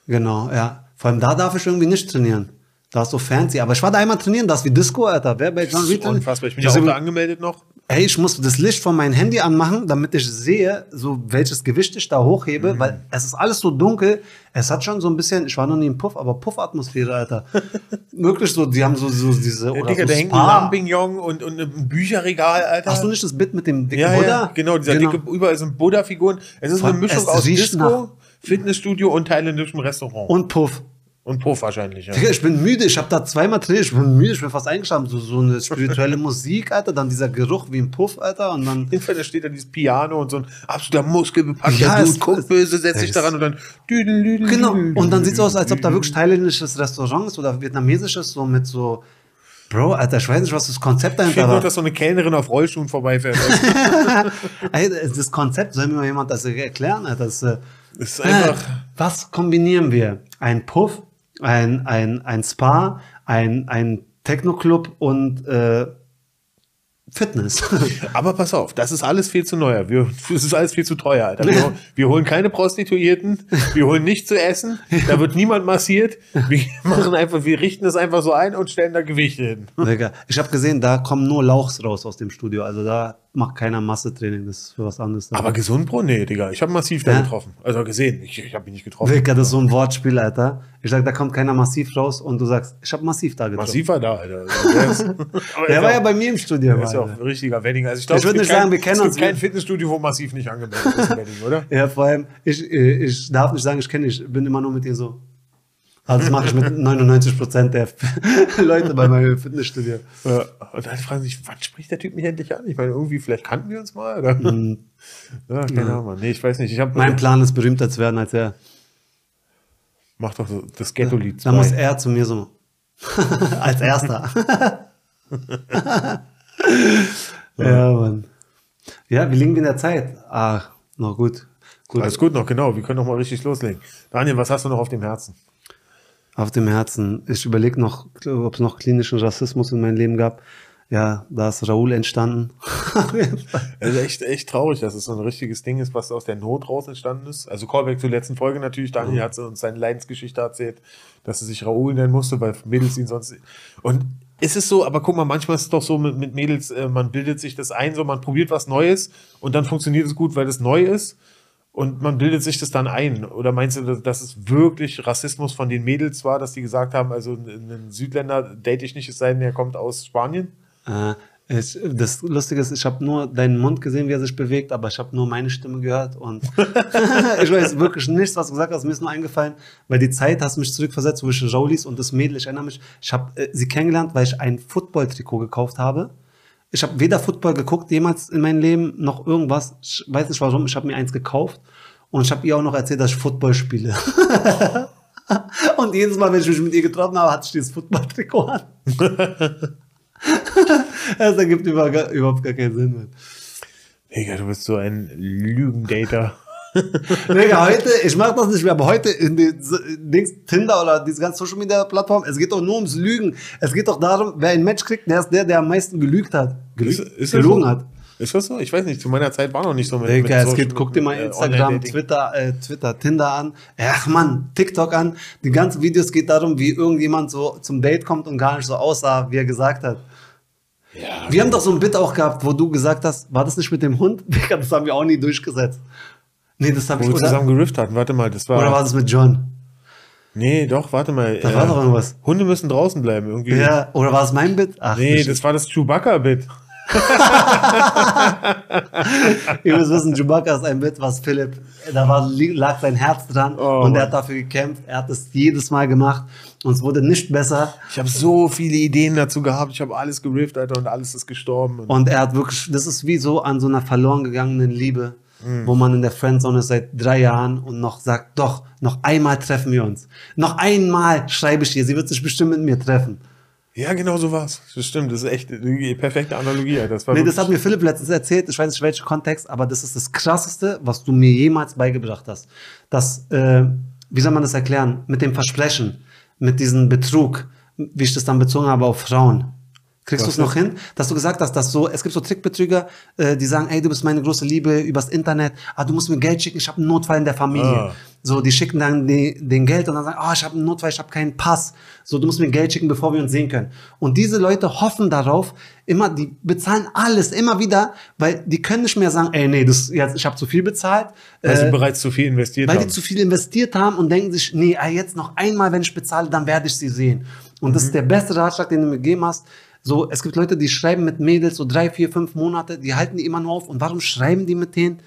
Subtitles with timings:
[0.10, 0.86] Genau, ja.
[0.95, 2.50] Vor allem da darf ich irgendwie nicht trainieren.
[2.91, 3.60] Da ist so fancy.
[3.60, 5.38] Aber ich war da einmal trainieren, das ist wie Disco, Alter.
[5.39, 6.48] Wer bei John Reed unfassbar.
[6.50, 7.63] Ich bin ja auch da angemeldet noch.
[7.88, 11.95] Ey, ich muss das Licht von meinem Handy anmachen, damit ich sehe, so welches Gewicht
[11.95, 12.80] ich da hochhebe, Mhm.
[12.80, 14.22] weil es ist alles so dunkel.
[14.54, 17.45] Es hat schon so ein bisschen, ich war noch nie im Puff, aber Puff-Atmosphäre, Alter.
[18.12, 20.38] Wirklich so, die haben so, so diese, oder Digga, so da hängt ein.
[20.38, 22.91] Lampignon und, und ein Bücherregal, Alter.
[22.91, 24.28] Hast du nicht das Bit mit dem dicken ja, Buddha?
[24.28, 26.39] ja, genau, dieser dicke, überall sind Buddha-Figuren.
[26.62, 28.08] Es ist Vor eine Mischung aus Disco, nach-
[28.39, 30.30] Fitnessstudio und thailändischem Restaurant.
[30.30, 30.82] Und Puff.
[31.23, 32.15] Und Puff wahrscheinlich, ja.
[32.15, 35.06] Ich bin müde, ich habe da zweimal trainiert, ich bin müde, ich bin fast eingeschlafen.
[35.06, 38.86] So, so eine spirituelle Musik, Alter, dann dieser Geruch wie ein Puff, Alter, und dann.
[38.86, 42.17] Auf jeden Fall, da steht da dieses Piano und so ein absoluter muskelbepackter Ja, Dude,
[42.17, 45.82] guckt böse, setzt sich daran und dann Genau, und dann sieht es aus, als ob
[45.82, 49.04] da wirklich thailändisches Restaurant ist oder vietnamesisches, so mit so.
[49.69, 51.62] Bro, Alter, ich weiß nicht, was das Konzept Ich dahinter finde nur, war.
[51.62, 53.38] dass so eine Kellnerin auf Rollschuhen vorbeifährt.
[55.15, 57.06] Das Konzept, soll mir mal jemand das erklären?
[57.06, 57.25] Alter?
[57.25, 57.45] Das
[57.97, 58.63] ist einfach.
[58.95, 60.21] Was kombinieren wir?
[60.39, 61.02] Ein Puff,
[61.41, 65.88] ein, ein, ein Spa, ein, ein Techno-Club und äh,
[67.12, 67.63] Fitness.
[68.13, 69.89] Aber pass auf, das ist alles viel zu neuer.
[69.89, 71.45] Wir, das ist alles viel zu teuer, Alter.
[71.45, 76.17] Wir, wir holen keine Prostituierten, wir holen nichts zu essen, da wird niemand massiert.
[76.47, 79.67] Wir machen einfach, wir richten es einfach so ein und stellen da Gewichte hin.
[80.28, 82.63] Ich habe gesehen, da kommen nur Lauchs raus aus dem Studio.
[82.63, 85.32] Also da macht keiner Massetraining, das ist für was anderes.
[85.32, 86.02] Aber gesund, Bro?
[86.04, 86.50] Nee, Digga.
[86.52, 87.22] Ich habe massiv da Ja.
[87.22, 87.54] getroffen.
[87.63, 88.22] Also gesehen.
[88.24, 89.13] Ich, ich habe ihn nicht getroffen.
[89.13, 90.63] Digga, das ist so ein Wortspiel, Alter.
[90.82, 93.68] Ich sag, da kommt keiner massiv raus und du sagst, ich habe massiv da getroffen.
[93.68, 94.46] Massiv war da, Alter.
[95.68, 96.76] Der war ja bei mir im Studio.
[96.76, 97.86] der ist ja auch ein richtiger Wedding.
[97.86, 99.15] Also ich glaube, Ich würd es gibt nicht sagen, kein- wir kennen es uns.
[99.15, 101.65] gibt kein Fitnessstudio, wo massiv nicht angemeldet ist in Wedding, oder?
[101.70, 104.62] Ja, vor allem, ich, äh, ich darf nicht sagen, ich kenne dich, ich bin immer
[104.62, 105.22] nur mit dir so.
[106.10, 107.88] Also das mache ich mit 99% der
[108.65, 110.00] Leute bei meinem Fitnessstudio.
[110.24, 110.43] Ja,
[110.74, 112.67] und dann fragen sich, wann spricht der Typ mich endlich an?
[112.67, 114.17] Ich meine, irgendwie, vielleicht kannten wir uns mal.
[114.17, 114.39] Oder?
[115.48, 116.17] Ja, keine Ahnung.
[116.19, 116.74] Nee, ich weiß nicht.
[116.74, 118.56] Ich hab, Mein Plan ist, berühmter zu werden als er.
[120.17, 121.45] Mach doch so das Ghetto-Lied.
[121.45, 122.50] Dann muss er zu mir so.
[123.62, 124.91] als erster.
[127.56, 128.24] ja, Mann.
[129.10, 130.17] Ja, wie liegen wir in der Zeit?
[130.28, 130.63] Ah,
[130.98, 131.45] noch gut.
[131.88, 132.02] gut.
[132.02, 132.76] Alles gut noch, genau.
[132.76, 133.80] Wir können noch mal richtig loslegen.
[134.10, 135.36] Daniel, was hast du noch auf dem Herzen?
[136.39, 137.23] Auf dem Herzen.
[137.28, 140.41] Ich überlege noch, ob es noch klinischen Rassismus in meinem Leben gab.
[140.89, 142.52] Ja, da ist Raoul entstanden.
[143.82, 146.38] Es ist echt, echt traurig, dass es so ein richtiges Ding ist, was aus der
[146.38, 147.49] Not raus entstanden ist.
[147.49, 148.93] Also Callback zur letzten Folge natürlich.
[148.93, 150.82] Daniel hat uns seine Leidensgeschichte erzählt,
[151.25, 153.36] dass er sich Raoul nennen musste, weil Mädels ihn sonst.
[153.82, 154.06] Und
[154.39, 156.88] ist es so, aber guck mal, manchmal ist es doch so mit, mit Mädels, äh,
[156.88, 159.10] man bildet sich das ein, so man probiert was Neues
[159.41, 161.17] und dann funktioniert es gut, weil es neu ist.
[161.80, 163.24] Und man bildet sich das dann ein.
[163.24, 167.13] Oder meinst du, dass- es wirklich Rassismus von den Mädels war, dass die gesagt haben,
[167.13, 170.52] also einen Südländer date ich nicht, es sei denn, er kommt aus Spanien?
[170.86, 171.13] Äh,
[171.48, 174.89] ich, das Lustige ist, ich habe nur deinen Mund gesehen, wie er sich bewegt, aber
[174.89, 176.44] ich habe nur meine Stimme gehört und
[177.42, 178.84] ich weiß wirklich nichts, was du gesagt hast.
[178.84, 179.54] Mir ist nur eingefallen,
[179.88, 182.82] weil die Zeit hast mich zurückversetzt, wo ich Raulis und das Mädel, ich erinnere mich,
[183.02, 186.10] ich habe äh, sie kennengelernt, weil ich ein Football-Trikot gekauft habe.
[186.71, 189.75] Ich habe weder Football geguckt jemals in meinem Leben, noch irgendwas.
[189.82, 191.60] Ich weiß nicht warum, ich habe mir eins gekauft
[192.12, 193.95] und ich habe ihr auch noch erzählt, dass ich Football spiele.
[195.77, 198.62] und jedes Mal, wenn ich mich mit ihr getroffen habe, hatte ich dieses Football-Trikot an.
[201.17, 202.93] Das ergibt über, überhaupt gar keinen Sinn.
[202.93, 203.10] Mann.
[204.15, 206.36] Digga, du bist so ein Lügendater.
[207.27, 209.60] Digga, heute, ich mach das nicht mehr, aber heute in den
[209.99, 213.36] Dings, Tinder oder diese ganzen Social Media Plattformen, es geht doch nur ums Lügen.
[213.60, 216.34] Es geht doch darum, wer ein Match kriegt, der ist der, der am meisten gelügt
[216.34, 216.55] hat.
[216.75, 217.67] Gelügt, Ist- ist gelogen so?
[217.67, 217.86] hat.
[218.19, 218.60] Ist das so?
[218.60, 220.10] Ich weiß nicht, zu meiner Zeit war noch nicht so mit.
[220.10, 221.79] Digga, mit es Social- geht, guck dir mal äh, Instagram.
[221.82, 223.53] Twitter, äh, Twitter, Tinder an.
[223.77, 225.15] Ach man, TikTok an.
[225.43, 228.75] Die ganzen Videos geht darum, wie irgendjemand so zum Date kommt und gar nicht so
[228.75, 229.97] aussah, wie er gesagt hat.
[230.93, 233.55] Ja, Wir haben doch so ein Bit auch gehabt, wo du gesagt hast, war das
[233.55, 234.23] nicht mit dem Hund?
[234.27, 235.79] Digga, das haben wir auch nie durchgesetzt.
[236.60, 237.10] Nee, das habe wo ich.
[237.10, 237.95] wir Oder, zusammen gerifft hatten.
[237.95, 238.60] Warte mal, das war.
[238.60, 239.45] oder war das mit John?
[240.36, 241.38] nee, doch, warte mal.
[241.38, 242.15] äh, Da war doch irgendwas.
[242.26, 243.56] Hunde müssen draußen bleiben, irgendwie.
[243.56, 244.76] Ja, oder war es mein Bit?
[244.80, 245.28] Ach, Nee, nicht.
[245.30, 246.48] das war das Chewbacca-Bit.
[249.63, 251.54] Ihr müsst wissen, Chewbacca ist ein Bit, was Philipp,
[251.93, 254.84] da war, lag sein Herz dran Oh, und er hat dafür gekämpft.
[254.88, 256.24] Er hat es jedes Mal gemacht
[256.63, 257.74] und es wurde nicht besser.
[257.91, 259.72] Ich habe so viele Ideen dazu gehabt.
[259.74, 261.80] Ich habe alles gerifft, Alter, und alles ist gestorben.
[261.80, 265.13] Und Und er hat wirklich, das ist wie so an so einer verloren gegangenen Liebe,
[265.43, 265.67] Mhm.
[265.67, 269.38] wo man in der Friendzone ist seit drei Jahren und noch sagt, doch, noch einmal
[269.39, 270.08] treffen wir uns.
[270.36, 273.19] Noch einmal schreibe ich ihr, sie wird sich bestimmt mit mir treffen.
[273.73, 274.62] ja, genau so war's.
[274.75, 276.80] Das stimmt, das ist echt die perfekte Analogie.
[276.89, 279.65] Das war Nee, das hat mir Philipp letztens erzählt, ich weiß nicht welcher Kontext, aber
[279.65, 282.47] das ist das Krasseste, was du mir jemals beigebracht hast.
[282.89, 283.63] Das, äh,
[284.10, 285.04] wie soll man das erklären?
[285.08, 286.04] Mit dem Versprechen,
[286.39, 287.47] mit diesem Betrug,
[287.78, 289.54] wie ich das dann bezogen habe auf Frauen.
[290.10, 292.88] Kriegst du es noch hin, dass du gesagt hast, dass so, es gibt so Trickbetrüger,
[293.17, 296.17] äh, die sagen, ey, du bist meine große Liebe übers Internet, ah, du musst mir
[296.17, 297.67] Geld schicken, ich habe einen Notfall in der Familie.
[297.67, 297.91] Ah.
[298.24, 300.89] So, die schicken dann die, den Geld und dann sagen, oh, ich habe einen Notfall,
[300.89, 301.74] ich habe keinen Pass.
[302.04, 303.72] So, du musst mir Geld schicken, bevor wir uns sehen können.
[304.00, 305.54] Und diese Leute hoffen darauf,
[305.86, 309.89] immer, die bezahlen alles, immer wieder, weil die können nicht mehr sagen, ey, nee, das,
[309.89, 311.10] jetzt, ich habe zu viel bezahlt.
[311.41, 312.88] weil sie äh, bereits zu viel investiert weil haben.
[312.88, 316.30] die zu viel investiert haben und denken sich, nee, jetzt noch einmal, wenn ich bezahle,
[316.30, 317.26] dann werde ich sie sehen.
[317.62, 319.45] Und das ist der beste Ratschlag, den du mir gegeben hast.
[319.82, 323.18] So, es gibt Leute, die schreiben mit Mädels so drei, vier, fünf Monate, die halten
[323.18, 323.70] die immer nur auf.
[323.70, 325.00] Und warum schreiben die mit denen?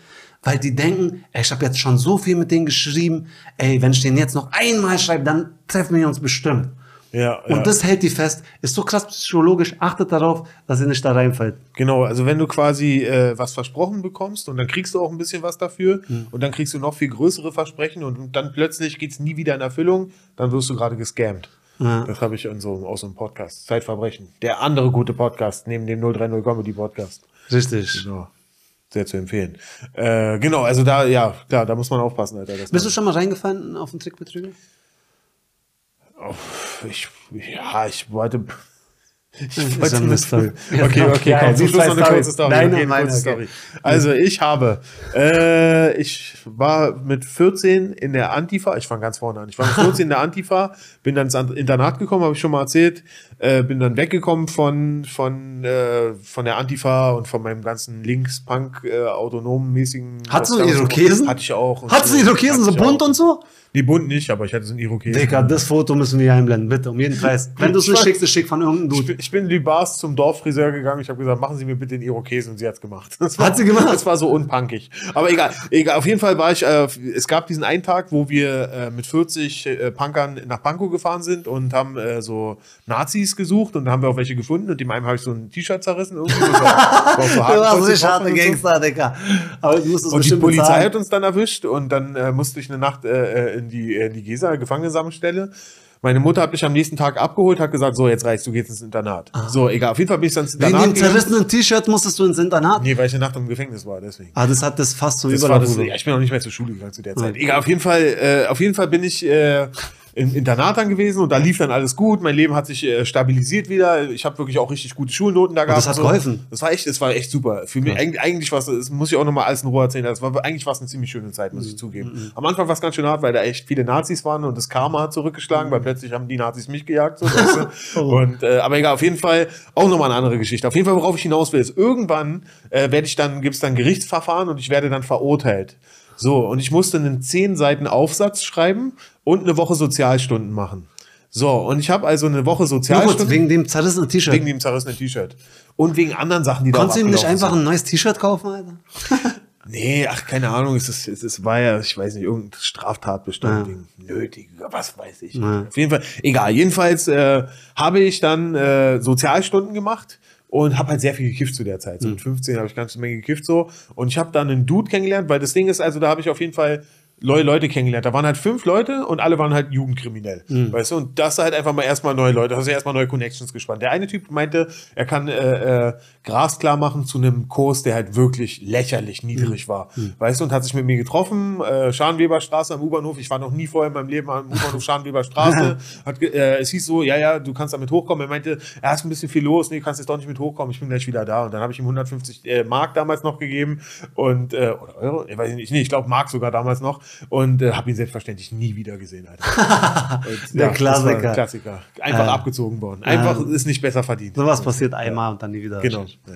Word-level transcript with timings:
Weil 0.43 0.59
die 0.59 0.75
denken, 0.75 1.25
ey, 1.33 1.43
ich 1.43 1.53
habe 1.53 1.65
jetzt 1.65 1.79
schon 1.79 1.99
so 1.99 2.19
viel 2.19 2.35
mit 2.37 2.51
denen 2.51 2.67
geschrieben, 2.67 3.27
ey, 3.59 3.81
wenn 3.81 3.93
ich 3.93 4.01
denen 4.01 4.17
jetzt 4.17 4.35
noch 4.35 4.51
einmal 4.51 4.99
schreibe, 4.99 5.25
dann 5.25 5.51
treffen 5.69 5.97
wir 5.97 6.09
uns 6.09 6.19
bestimmt. 6.19 6.69
ja, 7.13 7.35
Und 7.45 7.57
ja. 7.59 7.63
das 7.63 7.85
hält 7.85 8.03
die 8.03 8.09
fest. 8.11 8.43
Ist 8.61 8.75
so 8.75 8.83
krass 8.83 9.07
psychologisch, 9.07 9.77
achtet 9.79 10.11
darauf, 10.11 10.49
dass 10.67 10.81
ihr 10.81 10.87
nicht 10.89 11.05
da 11.05 11.13
reinfällt. 11.13 11.57
Genau, 11.77 12.03
also 12.05 12.27
wenn 12.27 12.39
du 12.39 12.49
quasi 12.49 13.05
äh, 13.05 13.39
was 13.39 13.53
versprochen 13.53 14.03
bekommst 14.03 14.49
und 14.49 14.57
dann 14.57 14.67
kriegst 14.67 14.95
du 14.95 15.01
auch 15.01 15.13
ein 15.13 15.19
bisschen 15.19 15.43
was 15.43 15.59
dafür 15.59 16.01
Mhm. 16.09 16.27
und 16.33 16.43
dann 16.43 16.51
kriegst 16.51 16.75
du 16.75 16.79
noch 16.81 16.95
viel 16.95 17.09
größere 17.09 17.53
Versprechen 17.53 18.03
und 18.03 18.35
dann 18.35 18.53
plötzlich 18.53 18.99
geht's 18.99 19.21
nie 19.21 19.37
wieder 19.37 19.55
in 19.55 19.61
Erfüllung, 19.61 20.11
dann 20.35 20.51
wirst 20.51 20.69
du 20.71 20.75
gerade 20.75 20.97
gescammt. 20.97 21.51
Ja. 21.83 22.05
Das 22.05 22.21
habe 22.21 22.35
ich 22.35 22.45
in 22.45 22.61
so, 22.61 22.87
aus 22.87 23.01
so 23.01 23.07
einem 23.07 23.15
Podcast. 23.15 23.67
Zeitverbrechen. 23.67 24.29
Der 24.41 24.61
andere 24.61 24.91
gute 24.91 25.13
Podcast, 25.13 25.67
neben 25.67 25.87
dem 25.87 26.01
030 26.01 26.45
Comedy 26.45 26.73
Podcast. 26.73 27.23
Richtig. 27.51 28.05
Genau. 28.05 28.29
Sehr 28.93 29.07
zu 29.07 29.17
empfehlen. 29.17 29.57
Äh, 29.95 30.39
genau, 30.39 30.63
also 30.63 30.85
da, 30.85 31.05
ja, 31.05 31.35
klar, 31.49 31.65
da 31.65 31.75
muss 31.75 31.89
man 31.89 32.01
aufpassen, 32.01 32.39
Alter. 32.39 32.55
Bist 32.71 32.85
du 32.85 32.91
schon 32.91 33.05
mal 33.05 33.15
reingefallen 33.15 33.77
auf 33.77 33.93
einen 33.93 34.01
Trickbetrüger? 34.01 34.51
Ich, 36.89 37.09
ja, 37.33 37.87
ich 37.87 38.11
wollte. 38.11 38.45
Ich 39.39 39.81
wollte 39.81 39.97
eine 39.97 40.19
Story. 40.19 40.53
Okay, 40.71 41.03
okay, 41.03 41.31
Ja, 41.31 41.39
komm, 41.39 41.57
zum 41.57 41.69
Schluss 41.69 41.87
noch 41.87 41.97
eine 41.97 42.07
kurze 42.07 42.33
Story. 42.33 42.51
Deine 42.51 42.77
okay, 42.77 42.87
meine, 42.87 43.07
kurze. 43.07 43.21
Story. 43.21 43.49
Also 43.83 44.13
ich 44.13 44.43
habe, 44.43 44.83
äh, 45.15 45.97
ich 45.99 46.37
war 46.45 46.95
mit 46.97 47.25
14 47.25 47.95
in 47.95 48.13
der 48.13 48.35
Antifa, 48.35 48.77
ich 48.77 48.87
fange 48.87 49.01
ganz 49.01 49.19
vorne 49.19 49.41
an, 49.41 49.49
ich 49.49 49.59
war 49.59 49.67
mit 49.67 49.75
14 49.75 50.03
in 50.03 50.09
der 50.11 50.21
Antifa, 50.21 50.75
bin 51.03 51.15
dann 51.15 51.29
ins 51.29 51.35
Internat 51.35 51.99
gekommen, 51.99 52.25
habe 52.25 52.35
ich 52.35 52.41
schon 52.41 52.51
mal 52.51 52.61
erzählt, 52.61 53.05
äh, 53.39 53.63
bin 53.63 53.81
dann 53.81 53.97
weggekommen 53.97 54.49
von, 54.49 55.07
von, 55.07 55.65
äh, 55.65 56.13
von 56.23 56.45
der 56.45 56.59
Antifa 56.59 57.13
und 57.13 57.27
von 57.27 57.43
meinem 57.43 57.63
ganzen 57.63 58.05
Links-Punk, 58.05 58.83
äh, 58.85 59.07
autonomen 59.07 59.73
mäßigen. 59.73 60.25
Hattest 60.29 60.53
du 60.53 60.63
Irokesen? 60.63 61.27
Hatte 61.27 61.41
ich 61.41 61.53
auch. 61.55 61.91
Hattest 61.91 62.15
du. 62.15 62.19
Irokesen 62.19 62.65
so 62.65 62.75
bunt 62.75 63.01
und 63.01 63.15
so? 63.15 63.43
Nee, 63.75 63.83
bunt 63.83 64.07
nicht, 64.07 64.29
aber 64.31 64.45
ich 64.45 64.53
hatte 64.53 64.65
so 64.67 64.73
einen 64.73 64.81
Irokesen. 64.81 65.19
Digga, 65.19 65.41
das 65.43 65.65
Foto 65.65 65.95
müssen 65.95 66.19
wir 66.19 66.25
hier 66.25 66.35
einblenden, 66.35 66.69
bitte, 66.69 66.91
um 66.91 67.01
jeden 67.01 67.19
Preis. 67.19 67.51
Wenn 67.57 67.73
du 67.73 67.79
es 67.79 67.87
Ich 67.87 67.93
nicht 67.93 68.03
schickst, 68.03 68.23
ist 68.23 68.31
schick 68.31 68.47
von 68.47 68.61
irgendeinem 68.61 68.91
Ich 68.91 68.97
Dude. 68.99 69.07
bin, 69.15 69.17
ich 69.19 69.31
bin 69.31 69.43
in 69.45 69.49
die 69.49 69.61
Bars 69.61 69.97
zum 69.97 70.15
Dorffriseur 70.15 70.73
gegangen. 70.73 71.01
Ich 71.01 71.09
habe 71.09 71.19
gesagt, 71.19 71.41
machen 71.41 71.57
Sie 71.57 71.65
mir 71.65 71.75
bitte 71.75 71.99
den 71.99 72.03
Irokesen 72.03 72.53
und 72.53 72.59
sie 72.59 72.69
hat's 72.69 72.81
gemacht. 72.83 73.17
Das 73.19 73.39
war, 73.39 73.47
Hat 73.47 73.57
sie 73.57 73.65
gemacht? 73.65 73.87
Das 73.91 74.05
war 74.05 74.17
so 74.19 74.29
unpunkig. 74.29 74.91
Aber 75.15 75.31
egal, 75.31 75.53
egal. 75.71 75.97
Auf 75.97 76.05
jeden 76.05 76.21
Fall 76.21 76.37
war 76.37 76.53
ich. 76.53 76.63
Äh, 76.65 76.87
es 77.17 77.27
gab 77.27 77.47
diesen 77.47 77.65
einen 77.65 77.83
Tag, 77.83 78.13
wo 78.13 78.29
wir 78.29 78.71
äh, 78.73 78.91
mit 78.91 79.07
40 79.07 79.67
äh, 79.67 79.91
Punkern 79.91 80.41
nach 80.47 80.63
Pankow 80.63 80.91
gefahren 80.91 81.23
sind 81.23 81.49
und 81.49 81.73
haben 81.73 81.97
äh, 81.97 82.21
so 82.21 82.59
Nazis 82.87 83.37
gesucht 83.37 83.75
und 83.77 83.87
da 83.87 83.93
haben 83.93 84.03
wir 84.03 84.11
auch 84.11 84.17
welche 84.17 84.37
gefunden 84.37 84.71
und 84.71 84.79
dem 84.81 84.91
einen 84.91 85.07
habe 85.07 85.17
ich 85.17 85.23
so 85.23 85.31
ein 85.33 85.51
T-Shirt 85.51 85.83
zerrissen 85.83 86.19
irgendwie. 86.19 86.35
Das 86.41 86.61
war, 86.61 87.17
war 87.17 87.29
so 87.29 87.35
Du 87.39 87.41
warst 87.41 88.03
getroffen 88.03 88.11
harte 88.11 88.25
und 88.31 88.37
so. 88.37 88.45
Gangster, 88.45 88.81
Digga. 88.81 89.17
Aber 89.63 89.81
du 89.81 89.89
musst 89.89 90.05
es 90.07 90.13
Und 90.13 90.25
die 90.25 90.37
Polizei 90.37 90.63
bezahlen. 90.63 90.85
hat 90.85 90.97
uns 90.97 91.09
dann 91.09 91.23
erwischt 91.23 91.65
und 91.65 91.89
dann 91.91 92.17
äh, 92.17 92.33
musste 92.33 92.61
ich 92.61 92.69
eine 92.69 92.79
Nacht 92.79 93.05
äh, 93.07 93.62
in 93.63 93.69
die, 93.69 93.95
in 93.97 94.13
die 94.13 94.23
Gesa, 94.23 94.57
Gefangenensammelstelle. 94.57 95.51
Meine 96.05 96.19
Mutter 96.19 96.43
hat 96.43 96.51
mich 96.51 96.65
am 96.65 96.73
nächsten 96.73 96.97
Tag 96.97 97.17
abgeholt, 97.17 97.61
hat 97.61 97.71
gesagt, 97.71 97.95
so, 97.97 98.09
jetzt 98.09 98.25
reicht's, 98.25 98.45
du 98.45 98.51
gehst 98.51 98.69
ins 98.71 98.83
Internat. 98.83 99.31
So, 99.49 99.69
egal, 99.69 99.93
auf 99.93 99.99
jeden 99.99 100.09
Fall 100.09 100.19
bin 100.19 100.27
ich 100.29 100.35
dann 100.35 100.45
ins 100.47 100.57
Ah. 100.57 100.59
Wegen 100.59 100.67
Internat 100.75 100.97
dem 100.97 100.97
zerrissenen 100.97 101.47
T-Shirt 101.49 101.87
musstest 101.87 102.19
du 102.19 102.25
ins 102.25 102.39
Internat. 102.39 102.83
Nee, 102.83 102.97
weil 102.97 103.07
ich 103.07 103.15
eine 103.15 103.21
Nacht 103.25 103.37
im 103.37 103.47
Gefängnis 103.47 103.87
war, 103.87 104.01
deswegen. 104.01 104.31
Ah, 104.35 104.49
das 104.49 104.63
hat 104.65 104.81
das 104.81 104.95
fast 104.95 105.21
zum 105.21 105.31
Das 105.31 105.43
war 105.43 105.61
das, 105.61 105.71
Überlauf. 105.75 105.89
ja, 105.89 105.95
ich 105.95 106.05
bin 106.05 106.13
auch 106.13 106.19
nicht 106.19 106.33
mehr 106.33 106.41
zur 106.41 106.51
Schule 106.51 106.73
gegangen 106.73 106.93
zu 106.93 107.03
der 107.03 107.15
Zeit. 107.15 107.37
Egal, 107.37 107.57
auf 107.61 107.69
jeden 107.69 107.81
Fall, 107.81 108.03
äh, 108.03 108.47
auf 108.49 108.59
jeden 108.59 108.75
Fall 108.75 108.89
bin 108.89 109.05
ich 109.05 109.25
äh, 109.25 109.69
im 110.15 110.35
Internat 110.35 110.77
dann 110.77 110.91
gewesen 110.91 111.23
und 111.23 111.31
da 111.33 111.39
lief 111.39 111.57
dann 111.59 111.71
alles 111.71 111.97
gut. 111.97 112.21
Mein 112.21 112.35
Leben 112.35 112.55
hat 112.55 112.67
sich 112.67 112.85
äh, 112.85 113.07
stabilisiert 113.07 113.69
wieder. 113.71 114.11
Ich 114.11 114.25
habe 114.27 114.37
wirklich 114.39 114.59
auch 114.59 114.71
richtig 114.71 114.95
gute 114.95 115.13
Schulnoten 115.13 115.57
da 115.57 115.65
gehabt. 115.65 115.79
das 115.79 115.89
hat 115.89 115.97
So. 115.97 116.03
geholfen? 116.03 116.47
Das 116.51 116.61
war 116.61 116.71
echt, 116.71 116.87
das 116.87 117.01
war 117.01 117.15
echt 117.15 117.31
super. 117.31 117.63
Für 117.67 117.81
mich 117.81 117.97
eigentlich, 117.97 118.21
eigentlich 118.21 118.53
was, 118.53 118.67
das 118.67 118.91
muss 118.91 119.11
ich 119.11 119.17
auch 119.17 119.25
nochmal 119.25 119.45
alles 119.45 119.63
in 119.63 119.69
Ruhe 119.71 119.85
erzählen. 119.85 120.05
Das 120.05 120.21
war 120.21 120.45
eigentlich 120.45 120.67
was 120.67 120.81
eine 120.81 120.89
ziemlich 120.89 121.11
schöne 121.11 121.31
Zeit, 121.33 121.53
Mhm. 121.53 121.59
muss 121.61 121.69
ich 121.69 121.79
zugeben. 121.79 122.31
Am 122.35 122.45
Anfang 122.45 122.67
war 122.69 122.75
es 122.75 122.81
ganz 122.83 122.95
schön 122.95 123.07
hart, 123.07 123.23
weil 123.23 123.33
da 123.33 123.43
echt 123.43 123.67
viele 123.67 123.85
Nazis 123.85 124.23
waren 124.25 124.45
und 124.45 124.57
das 124.57 124.69
Karma 124.69 125.01
hat 125.03 125.13
zurückgeschlagen, 125.15 125.69
Mhm. 125.69 125.73
weil 125.73 125.81
plötzlich 125.81 126.13
haben 126.13 126.29
die 126.29 126.37
Nazis 126.37 126.69
mich 126.69 126.85
gejagt. 126.85 127.19
So, 127.21 127.27
weißt 127.27 127.57
du? 127.57 127.63
Oh. 128.03 128.17
und, 128.19 128.43
äh, 128.43 128.59
aber 128.59 128.77
egal, 128.79 128.95
auf 128.95 129.03
jeden 129.03 129.17
Fall 129.17 129.49
auch 129.75 129.89
nochmal 129.89 130.11
eine 130.11 130.17
andere 130.19 130.39
Geschichte. 130.39 130.69
Auf 130.69 130.75
jeden 130.75 130.87
Fall, 130.87 130.95
worauf 130.97 131.17
ich 131.17 131.23
hinaus 131.23 131.53
will, 131.53 131.61
ist, 131.61 131.77
irgendwann 131.77 132.43
äh, 132.71 132.91
werde 132.91 133.07
ich 133.07 133.17
dann, 133.17 133.41
gibt 133.41 133.55
es 133.55 133.61
dann 133.61 133.75
Gerichtsverfahren 133.75 134.49
und 134.49 134.59
ich 134.59 134.69
werde 134.69 134.91
dann 134.91 135.03
verurteilt. 135.03 135.77
So, 136.23 136.47
und 136.47 136.61
ich 136.61 136.71
musste 136.71 136.99
einen 136.99 137.21
10 137.21 137.57
Seiten 137.57 137.89
Aufsatz 137.89 138.45
schreiben 138.45 138.93
und 139.25 139.43
eine 139.43 139.57
Woche 139.57 139.75
Sozialstunden 139.75 140.53
machen. 140.53 140.87
So, 141.31 141.51
und 141.51 141.81
ich 141.81 141.91
habe 141.91 142.07
also 142.07 142.27
eine 142.27 142.47
Woche 142.47 142.63
Nur 142.63 142.69
kurz, 142.69 142.87
Sozialstunden 142.87 143.29
wegen 143.29 143.49
dem 143.49 143.67
zerrissenen 143.67 144.09
T-Shirt. 144.09 144.33
wegen 144.33 144.47
dem 144.47 144.61
zerrissenen 144.61 144.97
T-Shirt. 144.97 145.35
Und 145.75 145.97
wegen 145.97 146.13
anderen 146.13 146.45
Sachen, 146.45 146.65
die 146.65 146.71
da 146.71 146.79
Konntest 146.79 146.99
du 146.99 147.05
ihm 147.05 147.11
nicht 147.11 147.25
einfach 147.25 147.53
ein 147.53 147.65
neues 147.65 147.83
T-Shirt 147.83 148.21
kaufen, 148.21 148.47
Alter? 148.49 148.77
Nee, 149.65 150.09
ach, 150.09 150.27
keine 150.27 150.49
Ahnung, 150.49 150.75
es, 150.75 150.89
ist, 150.89 151.07
es 151.07 151.23
ist, 151.23 151.45
war 151.45 151.61
ja, 151.61 151.79
ich 151.79 151.97
weiß 151.97 152.15
nicht, 152.15 152.25
irgendein 152.25 152.59
Straftatbestand 152.61 153.69
wegen 153.69 153.89
nötig, 153.97 154.51
was 154.71 154.99
weiß 154.99 155.23
ich. 155.23 155.35
Ja. 155.35 155.67
Auf 155.69 155.77
jeden 155.77 155.89
Fall, 155.89 156.03
egal. 156.25 156.51
Jedenfalls 156.51 157.07
äh, 157.07 157.45
habe 157.77 158.01
ich 158.01 158.19
dann 158.19 158.57
äh, 158.57 159.01
Sozialstunden 159.01 159.73
gemacht 159.73 160.19
und 160.53 160.77
habe 160.79 160.91
halt 160.91 161.01
sehr 161.01 161.15
viel 161.15 161.31
gekifft 161.31 161.55
zu 161.55 161.65
der 161.65 161.79
Zeit. 161.79 162.03
So 162.03 162.09
mit 162.09 162.21
15 162.21 162.59
habe 162.59 162.67
ich 162.67 162.75
ganz 162.75 162.95
Menge 162.97 163.17
gekifft 163.17 163.47
so. 163.47 163.71
Und 163.95 164.09
ich 164.09 164.19
habe 164.19 164.33
dann 164.33 164.51
einen 164.51 164.67
Dude 164.67 164.91
kennengelernt, 164.91 165.31
weil 165.31 165.39
das 165.39 165.55
Ding 165.55 165.67
ist, 165.67 165.81
also 165.81 165.99
da 165.99 166.09
habe 166.09 166.21
ich 166.21 166.29
auf 166.29 166.43
jeden 166.43 166.53
Fall 166.53 166.85
neue 167.23 167.43
Leute 167.43 167.69
kennengelernt. 167.69 168.07
Da 168.07 168.13
waren 168.13 168.27
halt 168.27 168.37
fünf 168.37 168.65
Leute 168.65 169.07
und 169.07 169.21
alle 169.21 169.39
waren 169.39 169.55
halt 169.55 169.73
jugendkriminell. 169.73 170.45
Hm. 170.49 170.73
Weißt 170.73 170.91
du? 170.91 170.97
Und 170.97 171.19
das 171.19 171.39
halt 171.39 171.55
einfach 171.55 171.73
mal 171.73 171.83
erstmal 171.83 172.15
neue 172.15 172.33
Leute. 172.33 172.51
Da 172.51 172.57
hast 172.57 172.67
du 172.67 172.73
erstmal 172.73 172.95
neue 172.95 173.07
Connections 173.07 173.53
gespannt. 173.53 173.83
Der 173.83 173.91
eine 173.91 174.07
Typ 174.07 174.31
meinte, 174.31 174.69
er 174.95 175.07
kann 175.07 175.29
äh, 175.29 175.89
äh, 175.89 175.93
Gras 176.25 176.59
klar 176.59 176.77
machen 176.77 177.05
zu 177.05 177.19
einem 177.19 177.49
Kurs, 177.49 177.83
der 177.83 177.95
halt 177.95 178.17
wirklich 178.17 178.61
lächerlich 178.63 179.23
niedrig 179.23 179.69
war. 179.69 179.91
Weißt 180.19 180.41
du? 180.41 180.45
Und 180.45 180.53
hat 180.53 180.65
sich 180.65 180.75
mit 180.75 180.85
mir 180.85 180.97
getroffen, 180.97 181.61
äh, 181.61 181.93
Scharnweberstraße 181.93 182.75
am 182.75 182.83
U-Bahnhof. 182.83 183.19
Ich 183.19 183.31
war 183.31 183.39
noch 183.39 183.51
nie 183.51 183.67
vorher 183.67 183.89
in 183.89 183.95
meinem 183.95 184.09
Leben 184.09 184.31
am 184.31 184.47
U-Bahnhof 184.47 184.83
Scharnweberstraße. 184.83 185.79
hat, 186.05 186.23
äh, 186.23 186.59
es 186.59 186.71
hieß 186.71 186.87
so, 186.87 187.03
ja, 187.03 187.17
ja, 187.17 187.39
du 187.39 187.53
kannst 187.53 187.75
damit 187.75 187.91
hochkommen. 187.91 188.27
Er 188.27 188.29
meinte, 188.29 188.59
er 188.81 188.95
ist 188.95 189.05
ein 189.05 189.09
bisschen 189.09 189.29
viel 189.29 189.45
los. 189.45 189.71
Nee, 189.71 189.79
du 189.79 189.85
kannst 189.85 190.01
jetzt 190.01 190.09
doch 190.09 190.17
nicht 190.17 190.29
mit 190.29 190.39
hochkommen. 190.39 190.73
Ich 190.73 190.81
bin 190.81 190.89
gleich 190.89 191.07
wieder 191.07 191.25
da. 191.25 191.45
Und 191.45 191.55
dann 191.55 191.61
habe 191.61 191.73
ich 191.73 191.79
ihm 191.79 191.85
150 191.85 192.45
äh, 192.45 192.65
Mark 192.65 192.95
damals 192.95 193.23
noch 193.23 193.39
gegeben. 193.39 193.81
Und, 194.15 194.55
äh, 194.55 194.75
oder 194.81 194.97
Euro? 194.99 195.25
Ich 195.29 195.37
weiß 195.37 195.55
nicht. 195.55 195.73
Nee, 195.73 195.83
ich 195.83 195.89
glaube 195.89 196.09
Mark 196.09 196.31
sogar 196.31 196.51
damals 196.51 196.81
noch. 196.81 197.01
Und 197.29 197.63
äh, 197.63 197.73
habe 197.73 197.91
ihn 197.91 197.97
selbstverständlich 197.97 198.53
nie 198.53 198.75
wieder 198.77 198.97
gesehen, 198.99 199.29
Alter. 199.29 200.21
Und, 200.29 200.59
Der 200.59 200.69
das 200.69 200.77
Klassiker. 200.77 201.29
ein 201.29 201.35
Klassiker. 201.35 201.83
Einfach 202.01 202.27
Äh, 202.27 202.31
abgezogen 202.31 202.81
worden. 202.81 203.03
Einfach 203.05 203.41
ist 203.47 203.67
nicht 203.67 203.81
besser 203.81 204.03
verdient. 204.03 204.37
Sowas 204.37 204.61
passiert 204.63 204.95
einmal 204.95 205.33
und 205.33 205.43
dann 205.43 205.51
nie 205.51 205.63
wieder. 205.63 205.81
Genau. 205.81 206.05
Ja. 206.27 206.35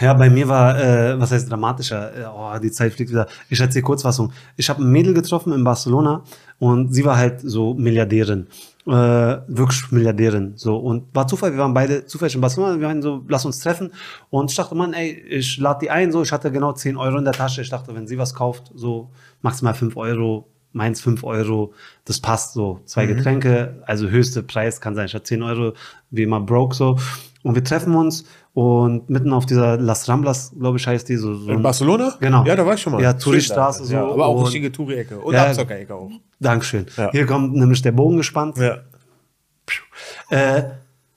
Ja, 0.00 0.12
bei 0.14 0.28
mir 0.28 0.48
war, 0.48 0.76
äh, 0.78 1.20
was 1.20 1.30
heißt 1.30 1.50
dramatischer? 1.50 2.16
Äh, 2.16 2.24
Oh, 2.26 2.58
die 2.58 2.70
Zeit 2.72 2.92
fliegt 2.92 3.10
wieder. 3.10 3.28
Ich 3.48 3.60
erzähle 3.60 3.82
Kurzfassung. 3.84 4.32
Ich 4.56 4.68
habe 4.68 4.82
ein 4.82 4.90
Mädel 4.90 5.14
getroffen 5.14 5.52
in 5.52 5.62
Barcelona 5.62 6.24
und 6.58 6.92
sie 6.92 7.04
war 7.04 7.16
halt 7.16 7.40
so 7.42 7.74
Milliardärin. 7.74 8.48
Äh, 8.88 9.42
wirklich 9.48 9.92
Milliardärin. 9.92 10.54
So. 10.56 10.78
Und 10.78 11.14
war 11.14 11.26
Zufall, 11.26 11.52
wir 11.52 11.58
waren 11.58 11.74
beide 11.74 12.06
zufällig 12.06 12.34
in 12.34 12.40
Barcelona. 12.40 12.80
Wir 12.80 12.86
waren 12.86 13.02
so, 13.02 13.22
lass 13.28 13.44
uns 13.44 13.58
treffen. 13.60 13.92
Und 14.30 14.50
ich 14.50 14.56
dachte, 14.56 14.74
Mann, 14.74 14.94
ey, 14.94 15.10
ich 15.10 15.58
lade 15.58 15.80
die 15.82 15.90
ein. 15.90 16.10
So, 16.10 16.22
ich 16.22 16.32
hatte 16.32 16.50
genau 16.50 16.72
10 16.72 16.96
Euro 16.96 17.18
in 17.18 17.24
der 17.24 17.34
Tasche. 17.34 17.60
Ich 17.60 17.68
dachte, 17.68 17.94
wenn 17.94 18.06
sie 18.06 18.16
was 18.16 18.32
kauft, 18.32 18.72
so 18.74 19.10
maximal 19.42 19.74
5 19.74 19.94
Euro, 19.98 20.48
meins 20.72 21.02
5 21.02 21.22
Euro, 21.24 21.74
das 22.06 22.18
passt 22.18 22.54
so. 22.54 22.80
Zwei 22.86 23.04
Getränke, 23.04 23.82
also 23.84 24.08
höchste 24.08 24.42
Preis 24.42 24.80
kann 24.80 24.94
sein. 24.94 25.04
Ich 25.04 25.14
hatte 25.14 25.24
10 25.24 25.42
Euro, 25.42 25.74
wie 26.10 26.22
immer 26.22 26.40
broke 26.40 26.74
so. 26.74 26.98
Und 27.48 27.54
wir 27.54 27.64
treffen 27.64 27.94
uns 27.94 28.24
und 28.52 29.08
mitten 29.08 29.32
auf 29.32 29.46
dieser 29.46 29.78
Las 29.78 30.06
Ramblas, 30.06 30.52
glaube 30.58 30.76
ich, 30.76 30.86
heißt 30.86 31.08
die 31.08 31.16
so. 31.16 31.34
so 31.34 31.50
In 31.50 31.62
Barcelona? 31.62 32.14
Genau. 32.20 32.44
Ja, 32.44 32.54
da 32.54 32.66
war 32.66 32.74
ich 32.74 32.82
schon 32.82 32.92
mal. 32.92 33.00
Ja, 33.00 33.14
Touristraße 33.14 33.86
so. 33.86 33.94
Ja, 33.94 34.06
aber 34.06 34.26
auch 34.26 34.44
richtige 34.44 34.70
Touri-Ecke. 34.70 35.18
Und 35.18 35.32
Ja. 35.32 35.46
Abzockerecke 35.46 35.94
auch. 35.94 36.10
Dankeschön. 36.38 36.84
Ja. 36.98 37.10
Hier 37.10 37.24
kommt 37.24 37.54
nämlich 37.54 37.80
der 37.80 37.92
Bogen 37.92 38.18
gespannt. 38.18 38.58
Ja. 38.58 38.80
Äh, 40.28 40.64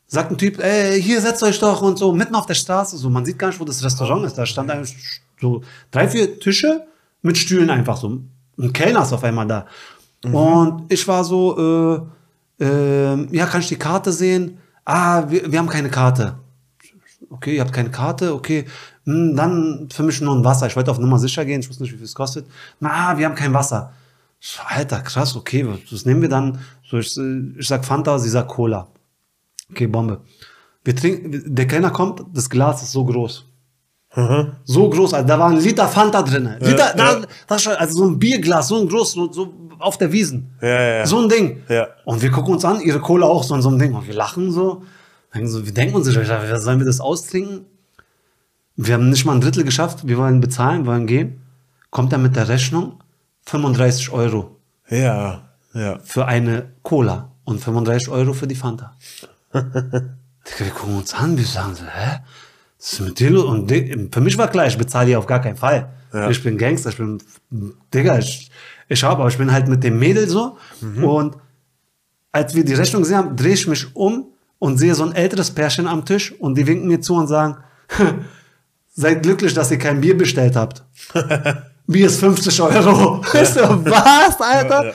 sagt 0.08 0.32
ein 0.32 0.38
Typ, 0.38 0.63
ey, 0.63 1.02
hier 1.02 1.20
setzt 1.20 1.44
euch 1.44 1.60
doch 1.60 1.82
und 1.82 2.00
so, 2.00 2.13
mitten 2.13 2.34
auf 2.34 2.46
der 2.46 2.54
Straße, 2.54 2.96
so, 2.96 3.10
man 3.10 3.26
sieht 3.26 3.38
gar 3.38 3.48
nicht, 3.48 3.60
wo 3.60 3.65
das 3.65 3.84
Restaurant 3.84 4.26
ist. 4.26 4.38
Da 4.38 4.46
stand 4.46 4.72
eigentlich 4.72 4.96
so 5.41 5.63
drei, 5.91 6.08
vier 6.08 6.39
Tische 6.39 6.86
mit 7.22 7.38
Stühlen 7.38 7.70
einfach 7.70 7.98
so. 7.98 8.20
Ein 8.58 8.72
Kellner 8.72 9.04
ist 9.04 9.12
auf 9.12 9.26
einmal 9.26 9.48
da. 9.48 9.65
Und 10.24 10.86
ich 10.88 11.06
war 11.10 11.26
so, 11.26 12.08
äh, 12.62 12.63
äh, 12.63 13.36
ja, 13.36 13.46
kann 13.48 13.60
ich 13.60 13.67
die 13.67 13.76
Karte 13.76 14.13
sehen? 14.13 14.60
Ah, 14.86 15.30
wir, 15.30 15.52
wir 15.52 15.60
haben 15.60 15.70
keine 15.70 15.89
Karte. 15.89 16.36
Okay, 17.30 17.56
ihr 17.56 17.62
habt 17.62 17.74
keine 17.74 17.91
Karte, 17.91 18.34
okay. 18.34 18.65
Hm, 19.06 19.36
dann 19.36 19.89
für 19.91 20.04
mich 20.04 20.20
nur 20.22 20.36
ein 20.36 20.44
Wasser. 20.44 20.67
Ich 20.67 20.76
wollte 20.76 20.91
auf 20.91 21.00
Nummer 21.00 21.20
sicher 21.20 21.46
gehen, 21.46 21.62
ich 21.62 21.70
wusste 21.70 21.84
nicht, 21.84 21.94
wie 21.94 21.98
viel 21.98 22.06
es 22.06 22.15
kostet. 22.15 22.46
Na, 22.80 23.17
wir 23.17 23.26
haben 23.26 23.36
kein 23.36 23.54
Wasser. 23.54 23.94
Alter, 24.65 25.02
krass, 25.02 25.36
okay, 25.36 25.67
was, 25.91 26.06
nehmen 26.06 26.22
wir 26.22 26.30
dann? 26.30 26.60
So, 26.84 26.98
ich, 26.98 27.15
ich 27.17 27.67
sag 27.67 27.86
Fanta, 27.86 28.17
sie 28.17 28.30
sagt 28.30 28.50
Cola. 28.50 28.88
Okay, 29.70 29.88
Bombe. 29.88 30.22
Wir 30.84 30.96
trinken, 30.96 31.56
der 31.56 31.67
Kellner 31.67 31.91
kommt, 31.91 32.26
das 32.34 32.50
Glas 32.50 32.82
ist 32.82 32.91
so 32.91 33.06
groß. 33.06 33.46
So 34.65 34.89
groß, 34.89 35.13
also 35.13 35.28
da 35.28 35.39
war 35.39 35.50
ein 35.50 35.58
Liter 35.58 35.88
Fanta 35.88 36.21
drin. 36.21 36.56
Liter, 36.60 36.93
da, 36.95 37.13
ja. 37.13 37.21
das 37.47 37.63
schon, 37.63 37.74
also 37.74 37.97
so 38.00 38.06
ein 38.10 38.19
Bierglas, 38.19 38.67
so 38.67 38.82
ein 38.82 38.89
groß, 38.89 39.13
so, 39.13 39.32
so 39.32 39.54
auf 39.80 39.97
der 39.97 40.12
Wiesen. 40.12 40.52
Ja, 40.62 40.67
ja, 40.67 40.93
ja. 40.97 41.06
So 41.06 41.19
ein 41.19 41.30
Ding. 41.30 41.63
Ja. 41.69 41.88
Und 42.04 42.21
wir 42.21 42.30
gucken 42.30 42.54
uns 42.54 42.65
an, 42.65 42.82
ihre 42.82 43.00
Cola 43.00 43.26
auch 43.28 43.43
so 43.43 43.56
in 43.56 43.62
so 43.62 43.69
einem 43.69 43.80
Ding. 43.80 43.93
Und 43.93 44.06
wir 44.08 44.13
lachen 44.13 44.52
so. 44.52 44.84
So 45.45 45.65
wir 45.65 45.74
denken 45.74 45.95
uns, 45.95 46.08
sollen 46.08 46.80
wir 46.80 46.86
das 46.86 47.00
austrinken? 47.00 47.65
Wir 48.76 48.95
haben 48.95 49.10
nicht 49.10 49.26
mal 49.26 49.34
ein 49.34 49.41
Drittel 49.41 49.63
geschafft. 49.63 50.06
Wir 50.08 50.17
wollen 50.17 50.41
bezahlen, 50.41 50.86
wollen 50.86 51.08
gehen. 51.08 51.41
Kommt 51.89 52.12
er 52.12 52.19
mit 52.19 52.36
der 52.36 52.50
Rechnung 52.50 53.02
35 53.45 54.12
Euro 54.12 54.58
Ja. 54.89 55.43
Ja. 55.74 56.00
für 56.04 56.26
eine 56.26 56.74
Cola 56.84 57.32
und 57.45 57.60
35 57.62 58.10
Euro 58.10 58.34
für 58.34 58.47
die 58.47 58.56
Fanta. 58.56 58.97
Wir 59.54 60.69
gucken 60.71 60.97
uns 60.97 61.13
an, 61.13 61.38
wir 61.38 61.45
sagen 61.45 61.76
so, 61.76 61.84
hä? 61.84 62.19
Ist 62.82 63.00
mit 63.00 63.20
los? 63.20 63.46
Und 63.46 63.72
für 64.12 64.22
mich 64.22 64.38
war 64.38 64.48
klar, 64.48 64.65
ich 64.65 64.78
bezahle 64.78 65.08
hier 65.08 65.20
auf 65.20 65.28
gar 65.28 65.41
keinen 65.41 65.56
Fall. 65.58 65.89
Ja. 66.13 66.30
Ich 66.30 66.44
bin 66.44 66.58
Gangster, 66.58 66.89
ich 66.89 66.98
bin, 66.98 67.20
Digga, 67.94 68.17
ich, 68.17 68.50
ich 68.89 69.04
habe, 69.04 69.22
aber 69.22 69.30
ich 69.30 69.38
bin 69.38 69.52
halt 69.52 69.67
mit 69.67 69.84
dem 69.84 70.00
Mädel 70.00 70.28
so. 70.28 70.58
Und 71.02 71.38
als 72.32 72.56
wir 72.56 72.63
die 72.63 72.74
Rechnung 72.74 73.04
gesehen 73.04 73.17
haben, 73.17 73.36
drehe 73.36 73.54
ich 73.54 73.67
mich 73.67 73.96
um 73.96 74.28
und 74.60 74.78
sehe 74.78 74.96
so 74.96 75.04
ein 75.04 75.13
älteres 75.13 75.52
Pärchen 75.52 75.88
am 75.88 76.06
Tisch 76.06 76.34
und 76.39 76.58
die 76.58 76.65
winken 76.65 76.88
mir 76.88 77.02
zu 77.02 77.15
und 77.15 77.28
sagen, 77.28 77.58
seid 78.96 79.24
glücklich, 79.24 79.54
dass 79.54 79.72
ihr 79.72 79.78
kein 79.78 80.02
Bier 80.02 80.17
bestellt 80.17 80.56
habt. 80.56 80.84
Bier 81.88 82.08
ist 82.08 82.20
50 82.20 82.62
Euro. 82.62 83.24
Ich 83.41 83.50
so, 83.50 83.62
was, 83.86 84.39
Alter? 84.39 84.84
Ja, 84.84 84.89
ja. 84.89 84.94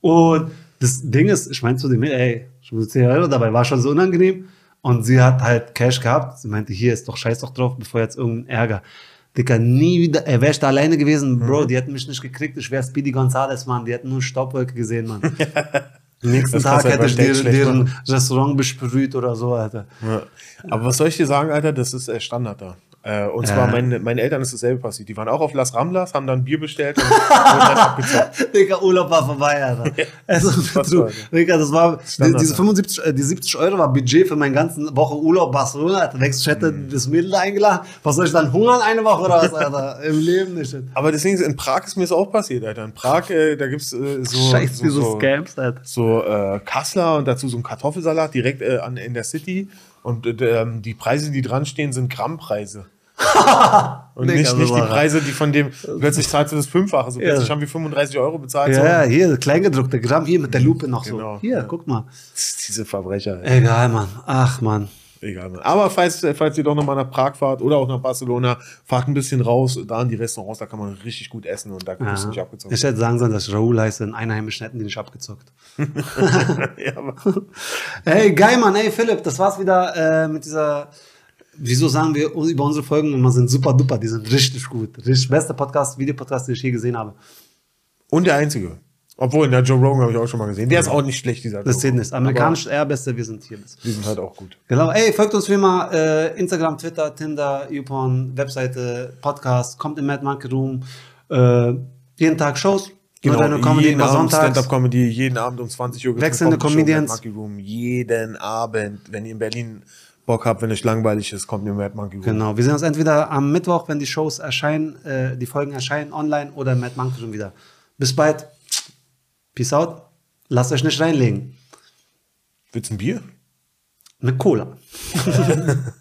Und 0.00 0.50
das 0.80 1.00
Ding 1.02 1.28
ist, 1.28 1.50
ich 1.50 1.62
meinte 1.62 1.82
zu 1.82 1.88
dem, 1.88 2.02
ey, 2.02 2.46
schon 2.62 2.88
10 2.88 3.06
Euro, 3.06 3.26
dabei 3.26 3.52
war 3.52 3.64
schon 3.64 3.80
so 3.80 3.90
unangenehm. 3.90 4.48
Und 4.80 5.02
sie 5.04 5.20
hat 5.20 5.42
halt 5.42 5.74
Cash 5.74 6.00
gehabt. 6.00 6.38
Sie 6.38 6.48
meinte, 6.48 6.72
hier 6.72 6.92
ist 6.92 7.08
doch 7.08 7.16
scheiß 7.16 7.40
doch 7.40 7.50
drauf, 7.50 7.76
bevor 7.78 8.00
jetzt 8.00 8.16
irgendein 8.16 8.48
Ärger. 8.48 8.82
Dicker, 9.36 9.58
nie 9.58 10.00
wieder, 10.00 10.26
er 10.26 10.40
wäre 10.40 10.56
da 10.58 10.68
alleine 10.68 10.96
gewesen, 10.96 11.38
Bro, 11.38 11.62
Mhm. 11.62 11.68
die 11.68 11.76
hätten 11.76 11.92
mich 11.92 12.08
nicht 12.08 12.22
gekriegt, 12.22 12.56
ich 12.56 12.70
wäre 12.70 12.82
Speedy 12.82 13.12
Gonzales, 13.12 13.66
Mann, 13.66 13.84
die 13.84 13.92
hätten 13.92 14.08
nur 14.08 14.22
Staubwolke 14.22 14.74
gesehen, 14.74 15.06
Mann. 15.06 15.20
Am 16.22 16.30
nächsten 16.32 16.54
Das 16.56 16.62
Tag 16.64 16.84
hätte 16.84 17.06
ich 17.06 17.14
versteckt 17.14 17.44
deren, 17.44 17.84
deren. 17.86 17.94
Restaurant 18.08 18.56
besprüht 18.56 19.14
oder 19.14 19.36
so, 19.36 19.54
Alter. 19.54 19.86
Ja. 20.02 20.22
Aber 20.68 20.86
was 20.86 20.96
soll 20.96 21.08
ich 21.08 21.16
dir 21.16 21.26
sagen, 21.26 21.50
Alter? 21.52 21.72
Das 21.72 21.92
ist 21.94 22.10
Standard 22.22 22.60
da. 22.60 22.76
Äh, 23.04 23.26
und 23.28 23.46
zwar 23.46 23.68
meine, 23.68 24.00
meinen 24.00 24.18
Eltern 24.18 24.42
ist 24.42 24.52
dasselbe 24.52 24.80
passiert. 24.82 25.08
Die 25.08 25.16
waren 25.16 25.28
auch 25.28 25.40
auf 25.40 25.54
Las 25.54 25.72
Ramblas, 25.72 26.14
haben 26.14 26.26
dann 26.26 26.44
Bier 26.44 26.58
bestellt 26.58 26.98
und 26.98 27.04
wurden 27.08 27.20
dann 27.30 27.78
abgezockt. 27.78 28.54
Digga, 28.54 28.80
Urlaub 28.82 29.08
war 29.08 29.24
vorbei, 29.24 29.62
Alter. 29.64 29.84
Also, 30.26 30.50
Was 30.74 30.90
du? 30.90 31.06
Digga, 31.32 31.56
das 31.56 31.70
war, 31.70 32.00
Standard, 32.04 32.40
diese 32.40 32.50
ja. 32.52 32.56
75, 32.56 33.06
äh, 33.06 33.14
die 33.14 33.22
70 33.22 33.56
Euro 33.56 33.78
war 33.78 33.92
Budget 33.92 34.26
für 34.28 34.34
meine 34.36 34.52
ganze 34.54 34.94
Woche 34.96 35.14
Urlaub 35.16 35.52
Barcelona. 35.52 35.98
Alter. 36.00 36.20
Ich 36.20 36.44
hätte 36.46 36.72
Mhm. 36.72 36.90
das 36.90 37.06
Mädel 37.06 37.30
da 37.30 37.38
eingeladen? 37.38 37.86
Was 38.02 38.16
soll 38.16 38.26
ich 38.26 38.32
dann 38.32 38.52
hungern 38.52 38.80
eine 38.82 39.04
Woche 39.04 39.22
oder 39.22 39.36
was, 39.42 39.54
Alter? 39.54 40.02
Im 40.04 40.18
Leben 40.18 40.54
nicht. 40.54 40.76
Aber 40.92 41.12
deswegen, 41.12 41.36
ist- 41.36 41.42
in 41.46 41.56
Prag 41.56 41.84
ist 41.86 41.96
mir 41.96 42.02
das 42.02 42.12
auch 42.12 42.30
passiert, 42.32 42.64
Alter. 42.64 42.84
In 42.84 42.92
Prag, 42.92 43.30
äh, 43.30 43.56
da 43.56 43.68
gibt's 43.68 43.92
äh, 43.92 44.24
so, 44.24 44.50
Scheiß, 44.50 44.82
wie 44.82 44.88
so, 44.88 45.00
so, 45.02 45.16
Scams, 45.18 45.56
Alter. 45.56 45.80
so 45.84 46.22
äh, 46.24 46.60
Kassler 46.64 47.16
und 47.16 47.28
dazu 47.28 47.48
so 47.48 47.56
ein 47.58 47.62
Kartoffelsalat 47.62 48.34
direkt 48.34 48.60
äh, 48.60 48.78
an, 48.78 48.96
in 48.96 49.14
der 49.14 49.24
City. 49.24 49.68
Und 50.02 50.26
äh, 50.26 50.60
ähm, 50.60 50.82
die 50.82 50.94
Preise, 50.94 51.30
die 51.30 51.42
dran 51.42 51.66
stehen, 51.66 51.92
sind 51.92 52.12
Grammpreise. 52.12 52.86
und 54.14 54.26
nicht, 54.26 54.56
nicht 54.56 54.74
die 54.74 54.80
Preise, 54.80 55.20
die 55.20 55.32
von 55.32 55.52
dem, 55.52 55.70
plötzlich 55.98 56.28
zahlst 56.28 56.52
du 56.52 56.56
das 56.56 56.66
Fünffache. 56.66 57.10
So 57.10 57.20
Ja. 57.20 57.30
plötzlich 57.30 57.50
haben 57.50 57.60
wir 57.60 57.68
35 57.68 58.16
Euro 58.18 58.38
bezahlt. 58.38 58.76
Ja, 58.76 59.04
so. 59.04 59.10
hier, 59.10 59.36
kleingedruckte 59.38 60.00
Gramm, 60.00 60.24
hier 60.24 60.38
mit 60.38 60.54
der 60.54 60.60
Lupe 60.60 60.86
noch 60.86 61.04
Genau. 61.04 61.34
so. 61.36 61.40
Hier, 61.40 61.64
guck 61.66 61.86
mal. 61.86 62.04
Diese 62.68 62.84
Verbrecher. 62.84 63.40
Egal, 63.44 63.88
Mann. 63.88 64.08
Ach, 64.24 64.60
Mann. 64.60 64.88
Egal. 65.20 65.50
Mann. 65.50 65.60
Aber 65.60 65.90
falls, 65.90 66.24
falls 66.34 66.56
ihr 66.58 66.64
doch 66.64 66.74
nochmal 66.74 66.96
nach 66.96 67.10
Prag 67.10 67.34
fahrt 67.34 67.60
oder 67.62 67.76
auch 67.76 67.88
nach 67.88 68.00
Barcelona, 68.00 68.58
fahrt 68.84 69.08
ein 69.08 69.14
bisschen 69.14 69.40
raus, 69.40 69.78
da 69.86 70.02
in 70.02 70.08
die 70.08 70.14
Restaurants, 70.14 70.58
da 70.60 70.66
kann 70.66 70.78
man 70.78 70.92
richtig 71.04 71.28
gut 71.30 71.44
essen 71.46 71.72
und 71.72 71.86
da 71.88 71.96
kriegst 71.96 72.24
du 72.24 72.28
nicht 72.28 72.36
Ja. 72.36 72.44
abgezogen. 72.44 72.74
Ich 72.74 72.82
hätte 72.82 72.96
sagen 72.98 73.18
sollen, 73.18 73.32
dass 73.32 73.52
Raoul 73.52 73.80
heiße. 73.80 74.04
In 74.04 74.14
Einheimischen 74.14 74.64
hätten 74.66 74.78
die 74.78 74.84
nicht 74.84 74.98
abgezockt. 74.98 75.52
ja, 75.78 76.96
aber 76.96 77.14
Ey, 78.04 78.32
geil, 78.32 78.58
Mann. 78.58 78.76
Ey, 78.76 78.90
Philipp, 78.90 79.22
das 79.24 79.38
war's 79.38 79.58
wieder 79.58 80.24
äh, 80.24 80.28
mit 80.28 80.44
dieser. 80.44 80.88
Wieso 81.60 81.88
sagen 81.88 82.14
wir 82.14 82.30
über 82.32 82.64
unsere 82.64 82.84
Folgen 82.84 83.12
immer 83.12 83.32
sind 83.32 83.48
super 83.50 83.72
duper? 83.74 83.98
Die 83.98 84.06
sind 84.06 84.30
richtig 84.30 84.68
gut. 84.68 84.96
Richtig 85.04 85.28
beste 85.28 85.54
Podcast, 85.54 85.98
Videopodcast, 85.98 86.46
den 86.46 86.54
ich 86.54 86.62
je 86.62 86.70
gesehen 86.70 86.96
habe. 86.96 87.14
Und 88.10 88.26
der 88.28 88.36
einzige. 88.36 88.78
Obwohl, 89.20 89.50
der 89.50 89.62
Joe 89.62 89.78
Rogan 89.78 90.02
habe 90.02 90.12
ich 90.12 90.16
auch 90.16 90.28
schon 90.28 90.38
mal 90.38 90.46
gesehen. 90.46 90.68
Der 90.68 90.78
ist 90.78 90.86
auch 90.88 91.02
nicht 91.02 91.18
schlecht, 91.18 91.42
dieser 91.42 91.64
Das 91.64 91.74
Joe 91.74 91.80
zählt 91.80 91.92
Rogan. 91.94 91.98
nicht. 92.02 92.12
Amerikanisch 92.12 92.66
eher 92.68 92.86
beste, 92.86 93.16
wir 93.16 93.24
sind 93.24 93.42
hier. 93.42 93.58
Die 93.82 93.90
sind 93.90 94.06
halt 94.06 94.18
auch 94.20 94.36
gut. 94.36 94.56
Genau. 94.68 94.90
Ey, 94.92 95.12
folgt 95.12 95.34
uns 95.34 95.48
wie 95.48 95.54
immer. 95.54 95.90
Äh, 95.92 96.38
Instagram, 96.38 96.78
Twitter, 96.78 97.12
Tinder, 97.14 97.66
YouPorn, 97.68 98.36
Webseite, 98.36 99.12
Podcast. 99.20 99.76
Kommt 99.76 99.98
im 99.98 100.06
Mad 100.06 100.24
Monkey 100.24 100.46
Room. 100.46 100.84
Äh, 101.30 101.74
jeden 102.16 102.38
Tag 102.38 102.56
Shows. 102.56 102.92
Nur 103.24 103.36
deine 103.36 103.60
Comedy 103.60 103.88
jeden 103.88 104.00
Abend. 104.00 104.30
Stand-Up-Comedy, 104.30 105.08
jeden 105.08 105.36
Abend 105.36 105.58
um 105.58 105.68
20 105.68 106.06
Uhr. 106.08 106.20
Wechselnde 106.20 106.56
Comedians. 106.56 107.10
Mad 107.10 107.26
Monkey 107.26 107.40
Room. 107.40 107.58
Jeden 107.58 108.36
Abend, 108.36 109.00
wenn 109.10 109.26
ihr 109.26 109.32
in 109.32 109.38
Berlin 109.40 109.82
Bock 110.26 110.44
habt, 110.44 110.62
wenn 110.62 110.70
euch 110.70 110.84
langweilig 110.84 111.32
ist, 111.32 111.48
kommt 111.48 111.64
ihr 111.64 111.72
in 111.72 111.76
Mad 111.76 111.96
Monkey 111.96 112.18
Room. 112.18 112.24
Genau. 112.24 112.56
Wir 112.56 112.62
sehen 112.62 112.74
uns 112.74 112.82
entweder 112.82 113.32
am 113.32 113.50
Mittwoch, 113.50 113.88
wenn 113.88 113.98
die 113.98 114.06
Shows 114.06 114.38
erscheinen, 114.38 115.04
äh, 115.04 115.36
die 115.36 115.46
Folgen 115.46 115.72
erscheinen 115.72 116.12
online 116.12 116.52
oder 116.54 116.74
im 116.74 116.80
Mad 116.80 116.92
Monkey 116.94 117.20
Room 117.20 117.32
wieder. 117.32 117.52
Bis 117.98 118.14
bald. 118.14 118.46
Peace 119.58 119.72
out. 119.72 120.02
Lasst 120.46 120.70
euch 120.70 120.84
nicht 120.84 121.00
reinlegen. 121.00 121.56
Willst 122.70 122.90
du 122.90 122.94
ein 122.94 122.98
Bier? 122.98 123.20
Mit 124.20 124.38
Cola. 124.38 124.78